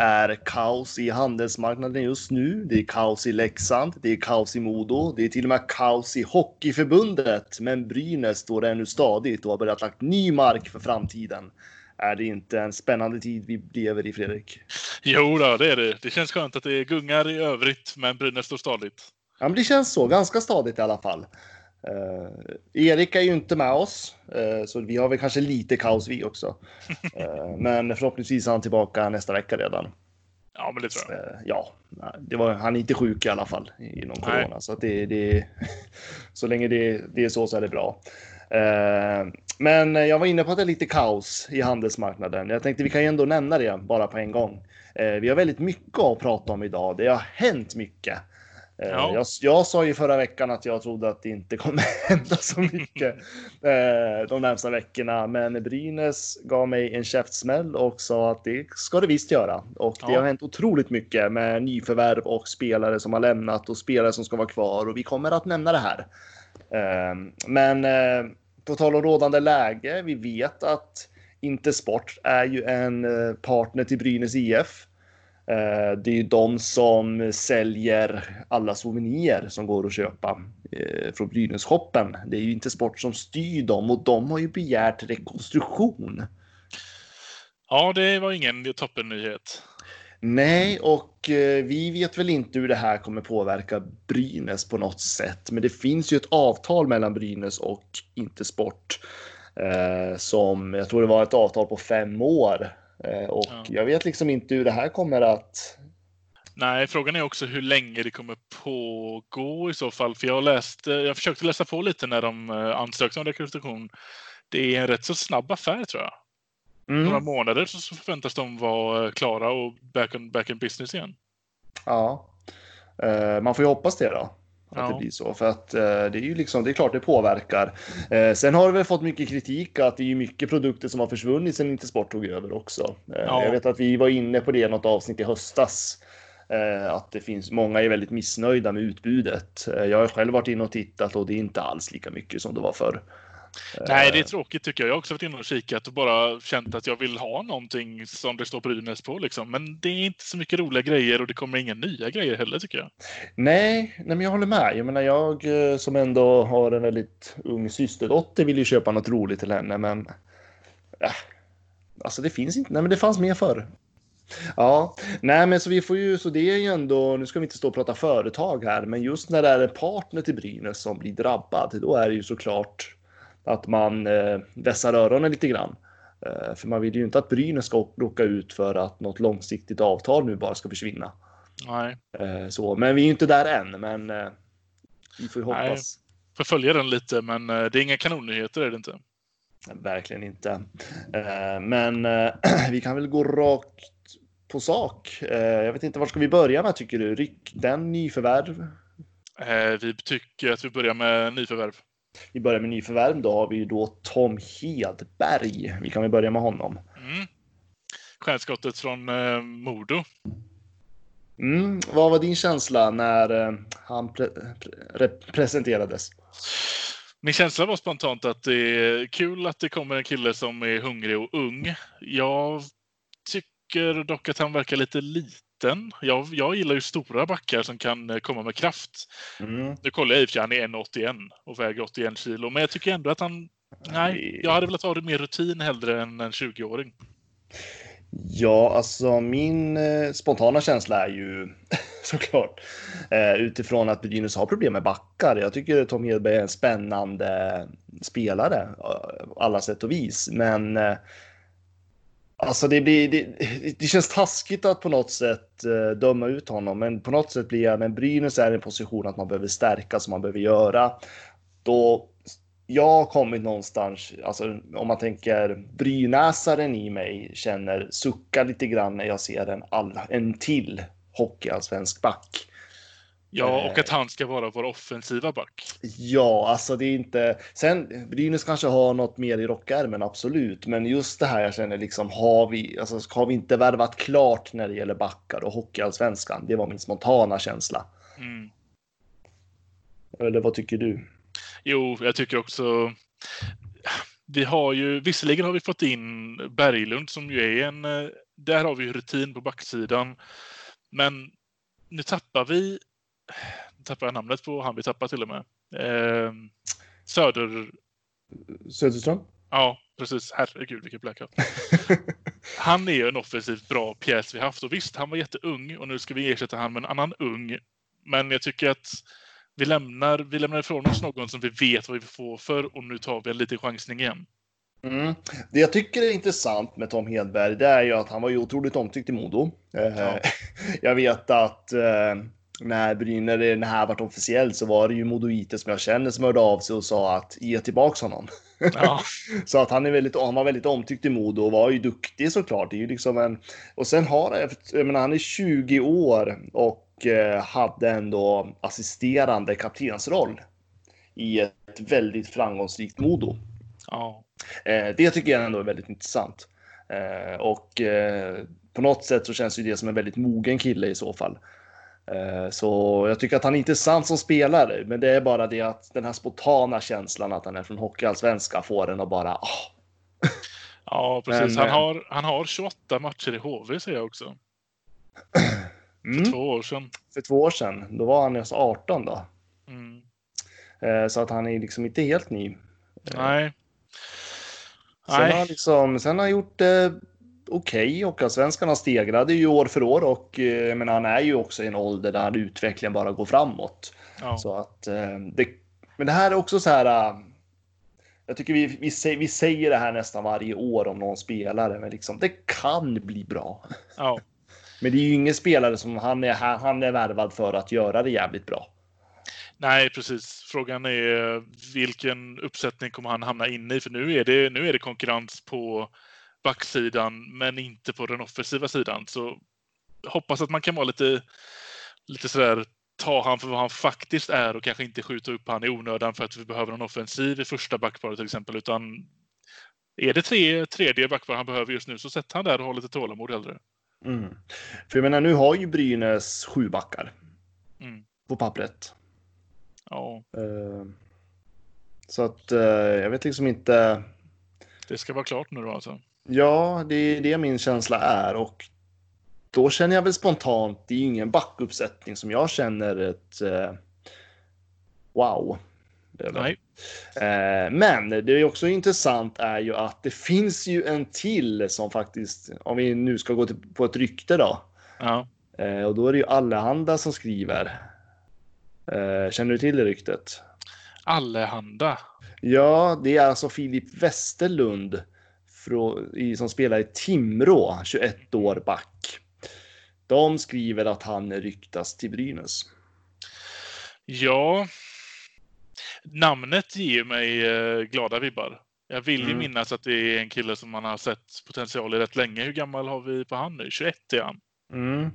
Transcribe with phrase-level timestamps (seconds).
[0.00, 2.64] är kaos i handelsmarknaden just nu.
[2.64, 5.68] Det är kaos i Leksand, det är kaos i Modo, det är till och med
[5.68, 7.60] kaos i Hockeyförbundet.
[7.60, 11.50] Men Brynäs står ännu stadigt och har börjat lagt ny mark för framtiden.
[11.96, 14.60] Är det inte en spännande tid vi lever i, Fredrik?
[15.02, 16.02] Jo då, det är det.
[16.02, 19.02] Det känns skönt att det gungar i övrigt, men Brynäs står stadigt.
[19.40, 20.06] Ja, men det känns så.
[20.06, 21.26] Ganska stadigt i alla fall.
[21.86, 22.28] Uh,
[22.72, 26.24] Erik är ju inte med oss, uh, så vi har väl kanske lite kaos vi
[26.24, 26.56] också.
[27.20, 29.88] Uh, men förhoppningsvis är han tillbaka nästa vecka redan.
[30.54, 31.36] Ja, men det tror jag.
[31.44, 31.72] ja,
[32.18, 34.62] det var, han är inte sjuk i alla fall inom corona, Nej.
[34.62, 35.46] så det, det,
[36.32, 38.00] så länge det, det är så så är det bra.
[39.58, 42.48] Men jag var inne på att det är lite kaos i handelsmarknaden.
[42.48, 44.62] Jag tänkte vi kan ju ändå nämna det bara på en gång.
[44.94, 46.96] Vi har väldigt mycket att prata om idag.
[46.96, 48.18] Det har hänt mycket.
[48.82, 49.10] Eh, ja.
[49.14, 52.60] Jag, jag, sa ju förra veckan att jag trodde att det inte kommer hända så
[52.60, 53.16] mycket
[53.62, 55.26] eh, de närmsta veckorna.
[55.26, 59.62] Men Brynäs gav mig en käftsmäll och sa att det ska det visst göra.
[59.76, 60.18] Och det ja.
[60.18, 64.36] har hänt otroligt mycket med nyförvärv och spelare som har lämnat och spelare som ska
[64.36, 64.88] vara kvar.
[64.88, 66.06] Och vi kommer att nämna det här.
[66.70, 67.14] Eh,
[67.46, 67.86] men
[68.64, 70.02] på tal om rådande läge.
[70.02, 71.08] Vi vet att
[71.40, 73.06] Intersport är ju en
[73.42, 74.87] partner till Brynäs IF.
[75.50, 80.42] Eh, det är ju de som säljer alla souvenirer som går att köpa
[80.72, 82.16] eh, från Brynäs-shoppen.
[82.26, 86.26] Det är ju inte Sport som styr dem och de har ju begärt rekonstruktion.
[87.70, 89.62] Ja, det var ingen toppennyhet.
[90.20, 95.00] Nej, och eh, vi vet väl inte hur det här kommer påverka Brynäs på något
[95.00, 95.50] sätt.
[95.50, 99.00] Men det finns ju ett avtal mellan Brynäs och Intersport
[99.56, 102.72] eh, som jag tror det var ett avtal på fem år
[103.28, 103.64] och ja.
[103.68, 105.78] jag vet liksom inte hur det här kommer att...
[106.54, 110.14] Nej, frågan är också hur länge det kommer pågå i så fall.
[110.14, 113.88] För jag läste, jag försökte läsa på lite när de eh, ansökte om rekonstruktion.
[114.48, 116.12] Det är en rätt så snabb affär tror jag.
[116.88, 117.04] Mm.
[117.04, 121.14] Några månader så förväntas de vara eh, klara och back, on, back in business igen.
[121.86, 122.30] Ja,
[123.42, 124.36] man får ju hoppas det då.
[124.70, 124.88] Att ja.
[124.88, 125.34] det blir så.
[125.34, 127.72] För att eh, det är ju liksom, det är klart det påverkar.
[128.10, 131.56] Eh, sen har vi fått mycket kritik att det är mycket produkter som har försvunnit
[131.56, 132.94] sen inte Sport tog över också.
[133.14, 133.44] Eh, ja.
[133.44, 135.98] Jag vet att vi var inne på det i något avsnitt i höstas.
[136.48, 139.68] Eh, att det finns många är väldigt missnöjda med utbudet.
[139.68, 142.42] Eh, jag har själv varit inne och tittat och det är inte alls lika mycket
[142.42, 143.02] som det var förr.
[143.88, 144.88] Nej, det är tråkigt tycker jag.
[144.88, 148.06] Jag har också varit inne och kikat och bara känt att jag vill ha någonting
[148.06, 149.18] som det står Brynäs på.
[149.18, 149.50] Liksom.
[149.50, 152.58] Men det är inte så mycket roliga grejer och det kommer inga nya grejer heller
[152.58, 152.90] tycker jag.
[153.34, 154.72] Nej, nej men jag håller med.
[154.76, 159.08] Jag menar, jag eh, som ändå har en väldigt ung systerdotter vill ju köpa något
[159.08, 160.06] roligt till henne, men
[161.00, 161.10] äh,
[162.04, 162.72] alltså det finns inte.
[162.72, 163.68] Nej, men det fanns mer förr.
[164.56, 167.44] Ja, nej men så vi får ju, så det är ju ändå, nu ska vi
[167.44, 170.78] inte stå och prata företag här, men just när det är en partner till Brynäs
[170.78, 172.97] som blir drabbad, då är det ju såklart
[173.48, 175.76] att man eh, vässar öronen lite grann.
[176.26, 179.80] Eh, för man vill ju inte att Brynäs ska råka ut för att något långsiktigt
[179.80, 181.12] avtal nu bara ska försvinna.
[181.66, 181.96] Nej.
[182.18, 184.28] Eh, så, men vi är ju inte där än, men eh,
[185.18, 185.68] vi får ju hoppas.
[185.68, 188.98] Nej, får följa den lite, men eh, det är inga kanonnyheter är det inte.
[189.74, 190.50] Verkligen inte.
[191.14, 192.02] Eh, men
[192.70, 193.94] vi kan väl gå rakt
[194.48, 195.18] på sak.
[195.30, 197.14] Jag vet inte, var ska vi börja med tycker du?
[197.14, 198.66] Rykten, nyförvärv?
[199.80, 201.72] Vi tycker att vi börjar med nyförvärv.
[202.32, 203.22] Vi börjar med nyförvärv.
[203.22, 205.78] Då har vi då Tom Hedberg.
[205.82, 206.78] Vi kan väl börja med honom.
[206.96, 207.26] Mm.
[208.20, 210.04] Stjärnskottet från eh, Modo.
[211.38, 211.80] Mm.
[211.92, 214.28] Vad var din känsla när eh, han pre
[214.94, 216.10] pre presenterades?
[217.20, 220.80] Min känsla var spontant att det är kul att det kommer en kille som är
[220.80, 221.74] hungrig och ung.
[222.00, 222.62] Jag
[223.30, 225.92] tycker dock att han verkar lite liten liten.
[226.02, 228.90] Jag, jag gillar ju stora backar som kan eh, komma med kraft.
[229.40, 229.76] Mm.
[229.82, 232.50] Nu kollar jag i och för sig, han är 1,81 och väger 81 kilo.
[232.50, 233.48] Men jag tycker ändå att han...
[233.92, 236.92] Nej, jag hade velat ha det mer rutin hellre än en 20-åring.
[238.30, 241.48] Ja, alltså min eh, spontana känsla är ju
[242.04, 242.60] såklart
[243.10, 245.36] eh, utifrån att Brynäs har problem med backar.
[245.36, 247.68] Jag tycker Tom Hedberg är en spännande
[248.02, 248.68] spelare
[249.36, 250.78] alla sätt och vis, men
[252.40, 253.26] Alltså det, blir, det,
[253.78, 257.48] det, känns taskigt att på något sätt uh, döma ut honom, men på något sätt
[257.48, 260.38] blir jag, men Brynäs är i en position att man behöver stärka som man behöver
[260.38, 260.92] göra.
[261.62, 262.08] Då
[262.66, 268.96] jag har kommit någonstans, alltså om man tänker brynäsaren i mig känner sucka lite grann
[268.96, 270.82] när jag ser en, all, en till
[271.12, 272.47] hockeyallsvensk back.
[273.30, 275.62] Ja, och att han ska vara vår offensiva back.
[275.98, 277.38] Ja, alltså det är inte...
[277.54, 280.66] Sen Brynäs kanske har något mer i rockärmen, absolut.
[280.66, 284.52] Men just det här jag känner liksom, har vi, alltså, har vi inte värvat klart
[284.52, 286.44] när det gäller backar och hockeyallsvenskan?
[286.48, 287.86] Det var min spontana känsla.
[288.18, 288.50] Mm.
[290.18, 291.08] Eller vad tycker du?
[291.64, 292.92] Jo, jag tycker också...
[294.26, 297.84] Vi har ju, visserligen har vi fått in Berglund som ju är en...
[297.84, 300.16] eh, Där har vi rutin på backsidan.
[300.90, 301.30] Men
[301.88, 302.78] nu tappar vi...
[303.84, 305.44] Tappar jag namnet på han vi tappar till och med.
[305.76, 306.32] Eh,
[307.04, 307.70] Söder...
[308.70, 309.18] Söderström?
[309.50, 310.32] Ja, precis.
[310.34, 311.30] Herregud vilken blackout.
[312.58, 314.62] Han är ju en offensivt bra pjäs vi haft.
[314.62, 317.58] Och visst, han var jätteung och nu ska vi ersätta han med en annan ung.
[318.04, 318.88] Men jag tycker att
[319.56, 322.84] vi lämnar, vi lämnar ifrån oss någon som vi vet vad vi får för och
[322.84, 324.26] nu tar vi en liten chansning igen.
[324.82, 325.14] Mm.
[325.52, 328.38] Det jag tycker är intressant med Tom Hedberg, det är ju att han var ju
[328.38, 329.50] otroligt omtyckt i Modo.
[329.74, 330.18] Eh, Ja.
[330.82, 332.14] Jag vet att eh,
[332.60, 336.10] när Brynäs, när det här vart officiellt så var det ju Modoiter som jag känner
[336.10, 338.28] som hörde av sig och sa att ge tillbaks honom.
[338.58, 339.00] Ja,
[339.46, 342.32] Så att han, är väldigt, han var väldigt omtyckt i Modo och var ju duktig
[342.32, 342.70] såklart.
[342.70, 343.38] Det är ju liksom en,
[343.74, 349.54] och sen har han, jag menar, han är 20 år och eh, hade ändå assisterande
[349.54, 350.40] kaptensroll
[351.14, 353.36] i ett väldigt framgångsrikt Modo.
[353.90, 354.24] ja,
[354.64, 356.48] Eh, det tycker jag ändå är väldigt intressant.
[356.88, 357.80] Eh, och
[358.72, 361.38] på något sätt så känns ju det som en väldigt mogen kille i så fall.
[362.12, 365.60] Eh, så jag tycker att han är intressant som spelare, men det är bara det
[365.60, 369.48] att den här spontana känslan att han är från Hockeyallsvenskan får en att bara ah,
[370.84, 371.56] ja precis.
[371.56, 374.36] Men, han, eh, har, han har 28 matcher i HV säger jag också.
[376.04, 376.24] mm.
[376.24, 376.90] För två år sedan.
[377.14, 379.26] För två år sedan, då var han just 18 då.
[379.68, 380.02] Mm.
[380.80, 382.56] Eh, så att han är liksom inte helt ny.
[383.16, 383.52] Nej.
[385.06, 385.46] Sen har, han Nej.
[385.48, 386.60] liksom, sen har han gjort
[387.50, 391.34] okej och allsvenskan har stegrade ju år för år och eh, men han är ju
[391.34, 393.94] också i en ålder där utvecklingen bara går framåt.
[394.20, 394.38] Ja.
[394.38, 395.48] Så att eh, det,
[395.96, 396.86] men det här är också så här.
[396.86, 397.18] eh,
[398.26, 401.78] Jag tycker vi, vi, säger, vi säger det här nästan varje år om någon spelare,
[401.78, 403.64] men liksom det kan bli bra.
[403.96, 404.20] ja.
[404.82, 408.02] Men det är ju ingen spelare som han är, han är värvad för att göra
[408.02, 408.66] det jävligt bra.
[409.56, 410.44] Nej, precis.
[410.52, 411.42] Frågan är
[411.74, 413.80] vilken uppsättning kommer han hamna inne i?
[413.80, 415.88] För nu är det, nu är det konkurrens på
[416.52, 419.06] backsidan, men inte på den offensiva sidan.
[419.06, 419.38] Så
[420.06, 421.22] hoppas att man kan vara lite,
[422.06, 422.64] lite sådär,
[422.96, 426.14] ta han för vad han faktiskt är och kanske inte skjuta upp han i onödan
[426.14, 428.56] för att vi behöver en offensiv i första backparet till exempel.
[428.56, 429.06] Utan
[429.96, 432.72] är det tre, tredje backpar han behöver just nu så sätt han där och ha
[432.72, 433.58] lite tålamod hellre.
[434.04, 434.34] Mm.
[434.88, 437.12] För jag menar, nu har ju Brynäs sju backar
[437.80, 438.04] Mm.
[438.28, 438.94] på pappret.
[439.90, 440.84] Ja, Eh,
[442.08, 442.58] Så att eh,
[443.02, 444.02] jag vet liksom inte.
[444.88, 446.00] det ska vara klart nu då alltså.
[446.30, 448.64] Ja, det är det min känsla är och
[449.50, 450.78] då känner jag väl spontant.
[450.86, 453.72] Det är ingen backuppsättning som jag känner ett eh,
[455.12, 455.58] wow.
[456.32, 456.58] Nej.
[457.16, 461.90] Eh, men det är också intressant är ju att det finns ju en till som
[461.90, 464.62] faktiskt, om vi nu ska gå till, på ett rykte då,
[464.98, 465.26] Ja.
[465.58, 467.80] eh, och då är det ju Allehanda som skriver.
[468.92, 470.40] Eh, känner du till det ryktet?
[471.04, 471.98] Allehanda.
[472.40, 475.02] Ja, det är alltså Filip Westerlund
[476.16, 479.18] i- som spelar i Timrå, 21 år back.
[480.06, 482.62] De skriver att han ryktas till Brynäs.
[484.04, 484.66] Ja.
[486.04, 488.60] Namnet ger mig eh, glada vibbar.
[488.88, 489.38] Jag vill ju Mm.
[489.38, 492.44] minnas att det är en kille som man har sett potential i rätt länge.
[492.44, 493.70] Hur gammal har vi på han nu?
[493.70, 494.40] 21 är han.
[494.72, 495.10] Mm.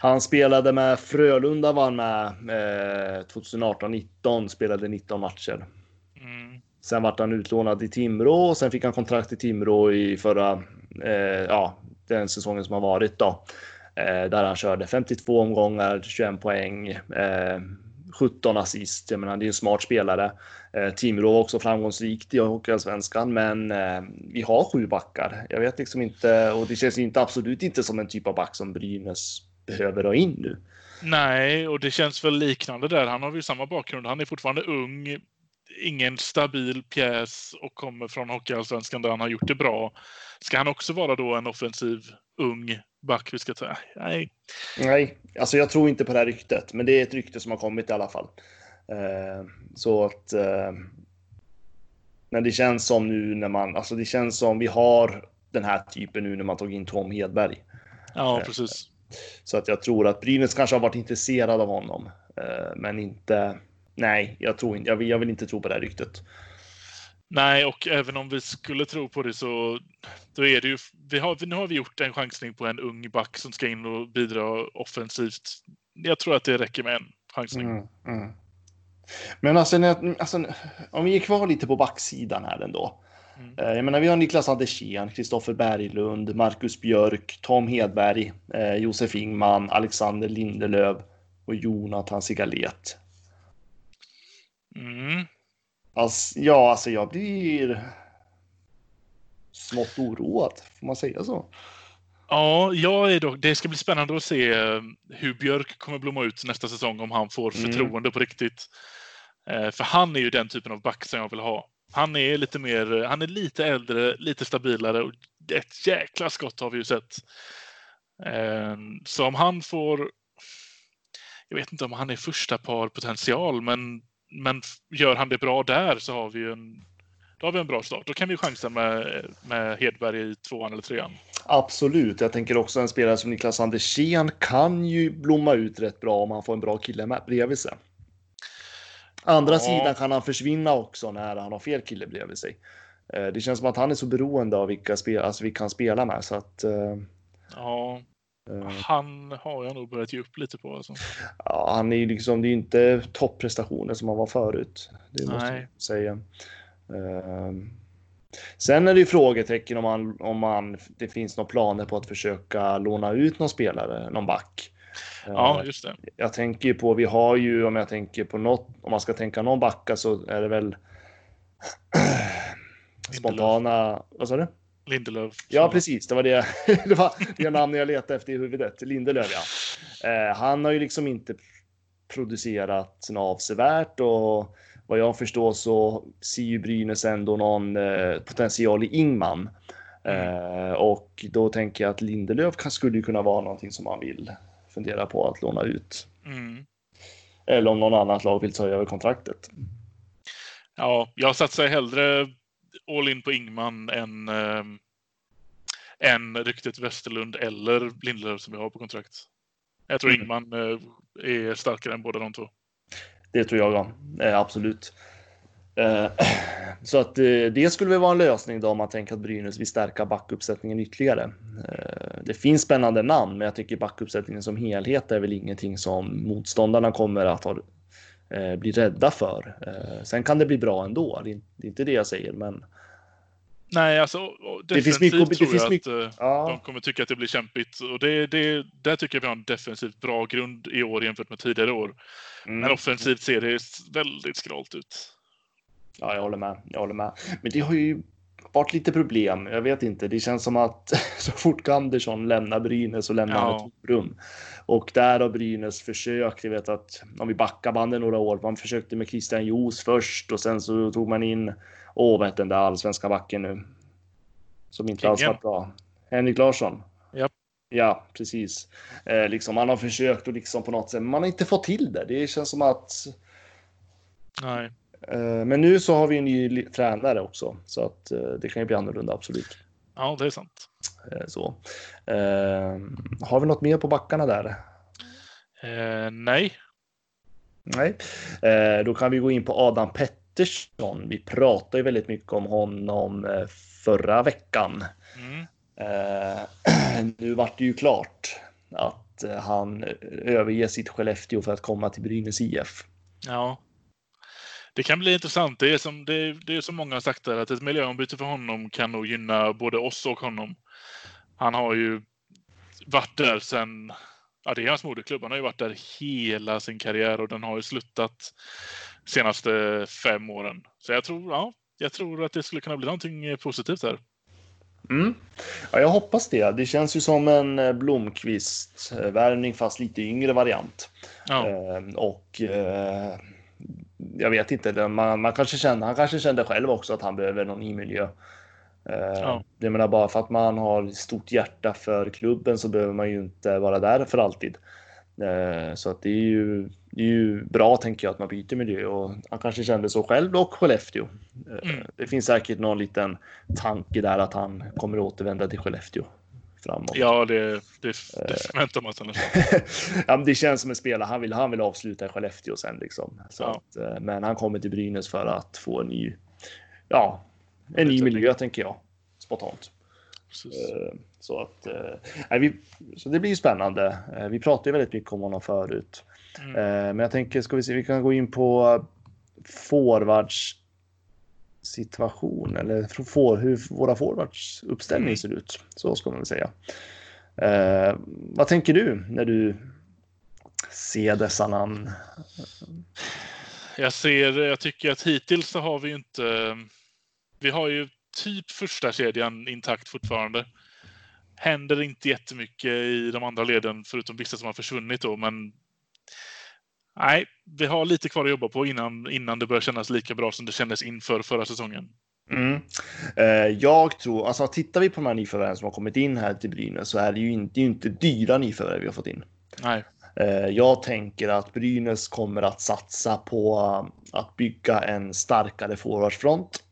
[0.00, 2.26] Han spelade med Frölunda var han med
[3.18, 5.66] eh, 2018-19, spelade 19 matcher.
[6.20, 6.60] Mm.
[6.88, 10.62] Sen vart han utlånad i Timrå och sen fick han kontrakt i Timrå i förra,
[11.04, 11.78] eh, ja,
[12.08, 13.44] den säsongen som har varit då.
[13.94, 17.60] Eh, där han körde 52 omgångar, 21 poäng, eh,
[18.18, 19.10] 17 assist.
[19.10, 20.32] Jag menar, det är en smart spelare.
[20.72, 24.02] Eh, Timrå var också framgångsrikt i Hockeyallsvenskan, men eh,
[24.32, 25.46] vi har sju backar.
[25.50, 28.56] Jag vet liksom inte, och det känns inte absolut inte som en typ av back
[28.56, 30.56] som Brynäs behöver ha in nu.
[31.02, 33.06] Nej, och det känns väl liknande där.
[33.06, 34.06] Han har ju samma bakgrund.
[34.06, 35.20] Han är fortfarande ung,
[35.80, 39.92] ingen stabil pjäs och kommer från Hockeyallsvenskan där han har gjort det bra.
[40.40, 42.00] Ska han också vara då en offensiv
[42.40, 43.76] ung back vi ska ta?
[43.96, 44.32] Nej.
[44.78, 47.50] Nej, alltså jag tror inte på det här ryktet, men det är ett rykte som
[47.50, 48.28] har kommit i alla fall.
[48.88, 50.32] Eh, så att.
[50.32, 50.72] Eh,
[52.30, 55.78] men det känns som nu när man, alltså det känns som vi har den här
[55.78, 57.64] typen nu när man tog in Tom Hedberg.
[58.14, 58.88] Ja, Eh, precis.
[59.44, 63.58] Så att jag tror att Brynäs kanske har varit intresserad av honom, eh, men inte.
[63.98, 64.90] Nej, jag tror inte.
[64.90, 66.22] Jag vill, jag vill inte tro på det här ryktet.
[67.30, 69.78] Nej, och även om vi skulle tro på det så
[70.34, 70.76] då är det ju,
[71.10, 73.86] vi har, nu har vi gjort en chansning på en ung back som ska in
[73.86, 75.42] och bidra offensivt.
[75.94, 77.66] Jag tror att det räcker med en chansning.
[77.66, 78.32] Mm, mm.
[79.40, 79.84] Men alltså,
[80.18, 80.44] alltså,
[80.90, 83.00] om vi är kvar lite på backsidan här ändå.
[83.38, 83.58] Mm.
[83.58, 89.14] Eh, Jag menar, vi har Niklas Andersén, Kristoffer Berglund, Marcus Björk, Tom Hedberg, eh, Josef
[89.14, 90.96] Ingman, Alexander Lindelöf
[91.44, 92.98] och Jonathan Sigalet.
[94.78, 95.26] Mm.
[95.94, 97.82] Alltså, ja, alltså jag blir
[99.52, 101.46] smått oroad, får man säga så?
[102.28, 106.24] Ja, jag är dock, det ska bli spännande att se eh, hur Björk kommer blomma
[106.24, 107.66] ut nästa säsong om han får Mm.
[107.72, 108.66] förtroende på riktigt.
[109.50, 111.68] Eh, För han är ju den typen av back som jag vill ha.
[111.92, 115.12] Han är lite mer, han är lite äldre, lite stabilare och
[115.52, 117.16] ett jäkla skott har vi ju sett.
[118.26, 120.10] Eh, Så om han får,
[121.48, 125.62] jag vet inte om han är första par potential, men, men gör han det bra
[125.62, 126.84] där så har vi ju en,
[127.38, 128.06] då har vi en bra start.
[128.06, 131.10] Då kan vi chansa med, med Hedberg i tvåan eller trean.
[131.44, 132.20] Absolut.
[132.20, 136.30] Jag tänker också en spelare som Niklas Andersén kan ju blomma ut rätt bra om
[136.30, 137.72] han får en bra kille med bredvid sig.
[139.22, 139.58] Andra Ja.
[139.58, 142.56] sidan kan han försvinna också när han har fel kille bredvid sig.
[143.12, 145.70] Eh, Det känns som att han är så beroende av vilka spel, alltså vi kan
[145.70, 146.96] spela med så att eh,
[147.56, 148.00] Ja,
[148.82, 150.76] Han har jag nog börjat ge upp lite på.
[150.76, 150.94] Alltså.
[151.44, 154.90] ja, han är ju liksom, det är inte topprestationer som han var förut.
[155.10, 155.68] Det måste Nej.
[155.72, 156.12] jag säga.
[156.88, 157.52] Eh,
[158.58, 162.06] Sen är det ju frågetecken om man, om man, det finns några planer på att
[162.06, 164.72] försöka låna ut någon spelare, någon back.
[165.26, 165.96] Eh, Ja, just det.
[166.16, 169.12] Jag tänker ju på, vi har ju, om jag tänker på något, om man ska
[169.12, 170.76] tänka någon backa så är det väl
[173.10, 174.46] spontana, vad sa du?
[174.88, 175.34] Lindelöf.
[175.48, 176.06] Ja, precis.
[176.06, 176.46] Det var det,
[176.86, 178.82] det var det namn jag letade efter i huvudet.
[178.82, 180.10] Lindelöf, ja.
[180.10, 181.34] Eh, han har ju liksom inte
[182.08, 188.84] producerat något avsevärt och vad jag förstår så ser ju Brynäs ändå någon eh, potential
[188.84, 189.50] i Ingman.
[190.04, 194.30] Eh, och då tänker jag att Lindelöf kan, skulle kunna vara någonting som man vill
[194.68, 196.06] fundera på att låna ut.
[196.26, 196.66] Mm.
[197.46, 199.50] Eller om någon annat lag vill ta över kontraktet.
[200.76, 202.26] Ja, jag satsar hellre
[202.90, 204.64] all in på Ingman än, äh,
[205.98, 209.14] än ryktet Westerlund eller Lindelöf som vi har på kontrakt.
[209.86, 210.22] Jag tror Mm.
[210.22, 210.78] Ingman eh,
[211.50, 212.48] är starkare än båda de två.
[213.32, 214.92] Det tror jag eh, absolut.
[215.78, 216.10] Eh,
[216.82, 219.58] så att eh, det skulle väl vara en lösning då om man tänker att Brynäs
[219.58, 221.32] vill stärka backuppsättningen ytterligare.
[221.68, 226.22] Eh, det finns spännande namn, men jag tycker backuppsättningen som helhet är väl ingenting som
[226.28, 227.56] motståndarna kommer att ha,
[228.30, 229.56] eh, bli rädda för.
[229.66, 231.20] Eh, sen kan det bli bra ändå.
[231.24, 232.64] Det är, det är inte det jag säger, men
[233.72, 234.18] Nej, alltså
[234.64, 237.08] Det finns mycket- det tror finns jag mycket- att eh, ja, de kommer tycka att
[237.08, 237.80] det blir kämpigt.
[237.80, 241.30] Och det, det, där tycker jag vi har en defensivt bra grund i år jämfört
[241.30, 241.94] med tidigare år.
[242.46, 243.58] Men mm, offensivt ser det
[243.92, 245.12] väldigt skralt ut.
[246.00, 246.62] ja, jag håller med.
[246.70, 247.12] Jag håller med.
[247.42, 248.02] Men det har ju
[248.52, 249.46] varit lite problem.
[249.46, 250.08] Jag vet inte.
[250.08, 250.88] Det känns som att
[251.18, 253.56] så fort Andersson lämnar Brynäs så lämnar han Ja.
[253.66, 254.16] ett tomrum.
[254.66, 256.44] Och där har Brynäs försökt.
[256.44, 258.40] Jag vet att om vi backar bandet några år.
[258.42, 261.52] Man försökte med Christian Jos först och sen så tog man in.
[261.94, 263.64] Åh, vad heter den där allsvenska backen nu?
[264.70, 265.70] Som inte alls var bra.
[266.10, 266.82] Henrik Larsson.
[267.12, 267.32] Japp.
[267.68, 268.68] Ja, precis.
[269.04, 271.92] Eh, liksom, man har försökt och liksom på något sätt, man har inte fått till
[271.92, 272.04] det.
[272.08, 272.92] Det känns som att
[274.42, 274.70] Nej.
[275.02, 278.62] Eh, Men nu så har vi en ny tränare också, så att eh, det kan
[278.62, 279.56] ju bli annorlunda, absolut.
[279.96, 280.68] Ja, det är sant.
[281.12, 281.54] Eh, Så.
[282.06, 282.76] Eh,
[283.28, 284.44] Har vi något mer på backarna där?
[285.62, 286.52] Eh, nej.
[287.64, 287.96] Nej.
[288.42, 291.08] Eh, Då kan vi gå in på Adam Pettersson.
[291.08, 293.26] Vi pratade ju väldigt mycket om honom
[293.84, 294.84] förra veckan.
[295.18, 295.46] Mm.
[295.76, 296.38] Eh,
[297.18, 298.40] Nu vart det ju klart
[298.72, 299.84] att han
[300.24, 302.84] överger sitt Skellefteå för att komma till Brynäs IF.
[303.26, 303.58] Ja.
[304.78, 305.58] Det kan bli intressant.
[305.58, 308.24] Det är som, det, det är som många har sagt där, att ett miljöombyte för
[308.24, 310.56] honom kan nog gynna både oss och honom.
[311.36, 312.02] Han har ju
[312.86, 313.92] varit där sen,
[314.44, 317.42] ja det är hans moderklubb, han har ju varit där hela sin karriär och den
[317.42, 318.34] har ju slutat
[319.06, 320.62] senaste fem åren.
[320.78, 323.98] Så jag tror, ja, jag tror att det skulle kunna bli någonting positivt där.
[324.90, 325.14] Mm.
[325.72, 326.56] Ja, jag hoppas det.
[326.56, 330.90] Det känns ju som en eh, Blomqvist-värvning fast lite yngre variant.
[331.26, 333.18] Ja, Eh, och eh,
[334.16, 337.44] jag vet inte, man, man kanske känner, han kanske kände själv också att han behöver
[337.44, 338.08] någon ny miljö.
[338.84, 339.44] Eh, Ja.
[339.58, 343.16] Det menar bara för att man har stort hjärta för klubben så behöver man ju
[343.20, 344.56] inte vara där för alltid.
[345.22, 348.56] Eh, så att det är ju, det är ju bra tänker jag att man byter
[348.56, 351.04] miljö och han kanske kände så själv och Skellefteå.
[351.04, 351.86] Eh, Mm.
[351.96, 353.16] Det finns säkert någon liten
[353.56, 356.04] tanke där att han kommer återvända till Skellefteå
[356.62, 356.90] framåt.
[356.94, 359.06] ja det, det, det förväntar man sig
[360.06, 361.06] ja, det känns som en spelare.
[361.06, 363.20] Han vill, han vill avsluta i Skellefteå sen liksom.
[363.30, 363.50] Så Ja.
[363.68, 366.14] att, eh, men han kommer till Brynäs för att få en ny,
[366.88, 367.24] ja,
[367.76, 368.76] en ny miljö tänker jag.
[369.18, 369.70] Spontant.
[370.28, 370.70] Precis.
[370.70, 371.74] Eh, Så att, eh,
[372.30, 372.52] nej, vi,
[372.96, 373.98] så det blir ju spännande.
[374.16, 376.04] Eh, Vi pratade väldigt mycket om honom förut.
[376.40, 376.56] Mm.
[376.56, 376.62] Eh,
[376.94, 378.84] Men jag tänker, ska vi se, vi kan gå in på
[379.44, 380.56] forwards
[381.62, 385.16] situation eller for, hur våra forwards uppställning Mm.
[385.16, 385.60] ser ut.
[385.76, 386.50] Så ska man väl säga.
[387.36, 389.56] Eh, vad tänker du när du
[390.70, 391.90] ser dessa namn?
[393.78, 396.56] Jag ser, jag tycker att hittills så har vi inte...
[397.40, 397.88] Vi har ju
[398.24, 400.46] typ första kedjan intakt fortfarande.
[401.36, 405.52] Händer inte jättemycket i de andra leden förutom vissa som har försvunnit då, men
[406.98, 407.26] nej,
[407.58, 410.46] vi har lite kvar att jobba på innan, innan det börjar kännas lika bra som
[410.46, 411.88] det kändes inför förra säsongen.
[412.30, 412.60] Mm.
[413.16, 416.34] Eh, jag tror, alltså tittar vi på de här nyförvärven som har kommit in här
[416.34, 419.24] till Brynäs så är det ju inte, det inte dyra nyförvärv vi har fått in.
[419.62, 419.84] Nej.
[420.16, 423.58] Eh, jag tänker att Brynäs kommer att satsa på
[424.12, 426.64] att bygga en starkare forwardsfront.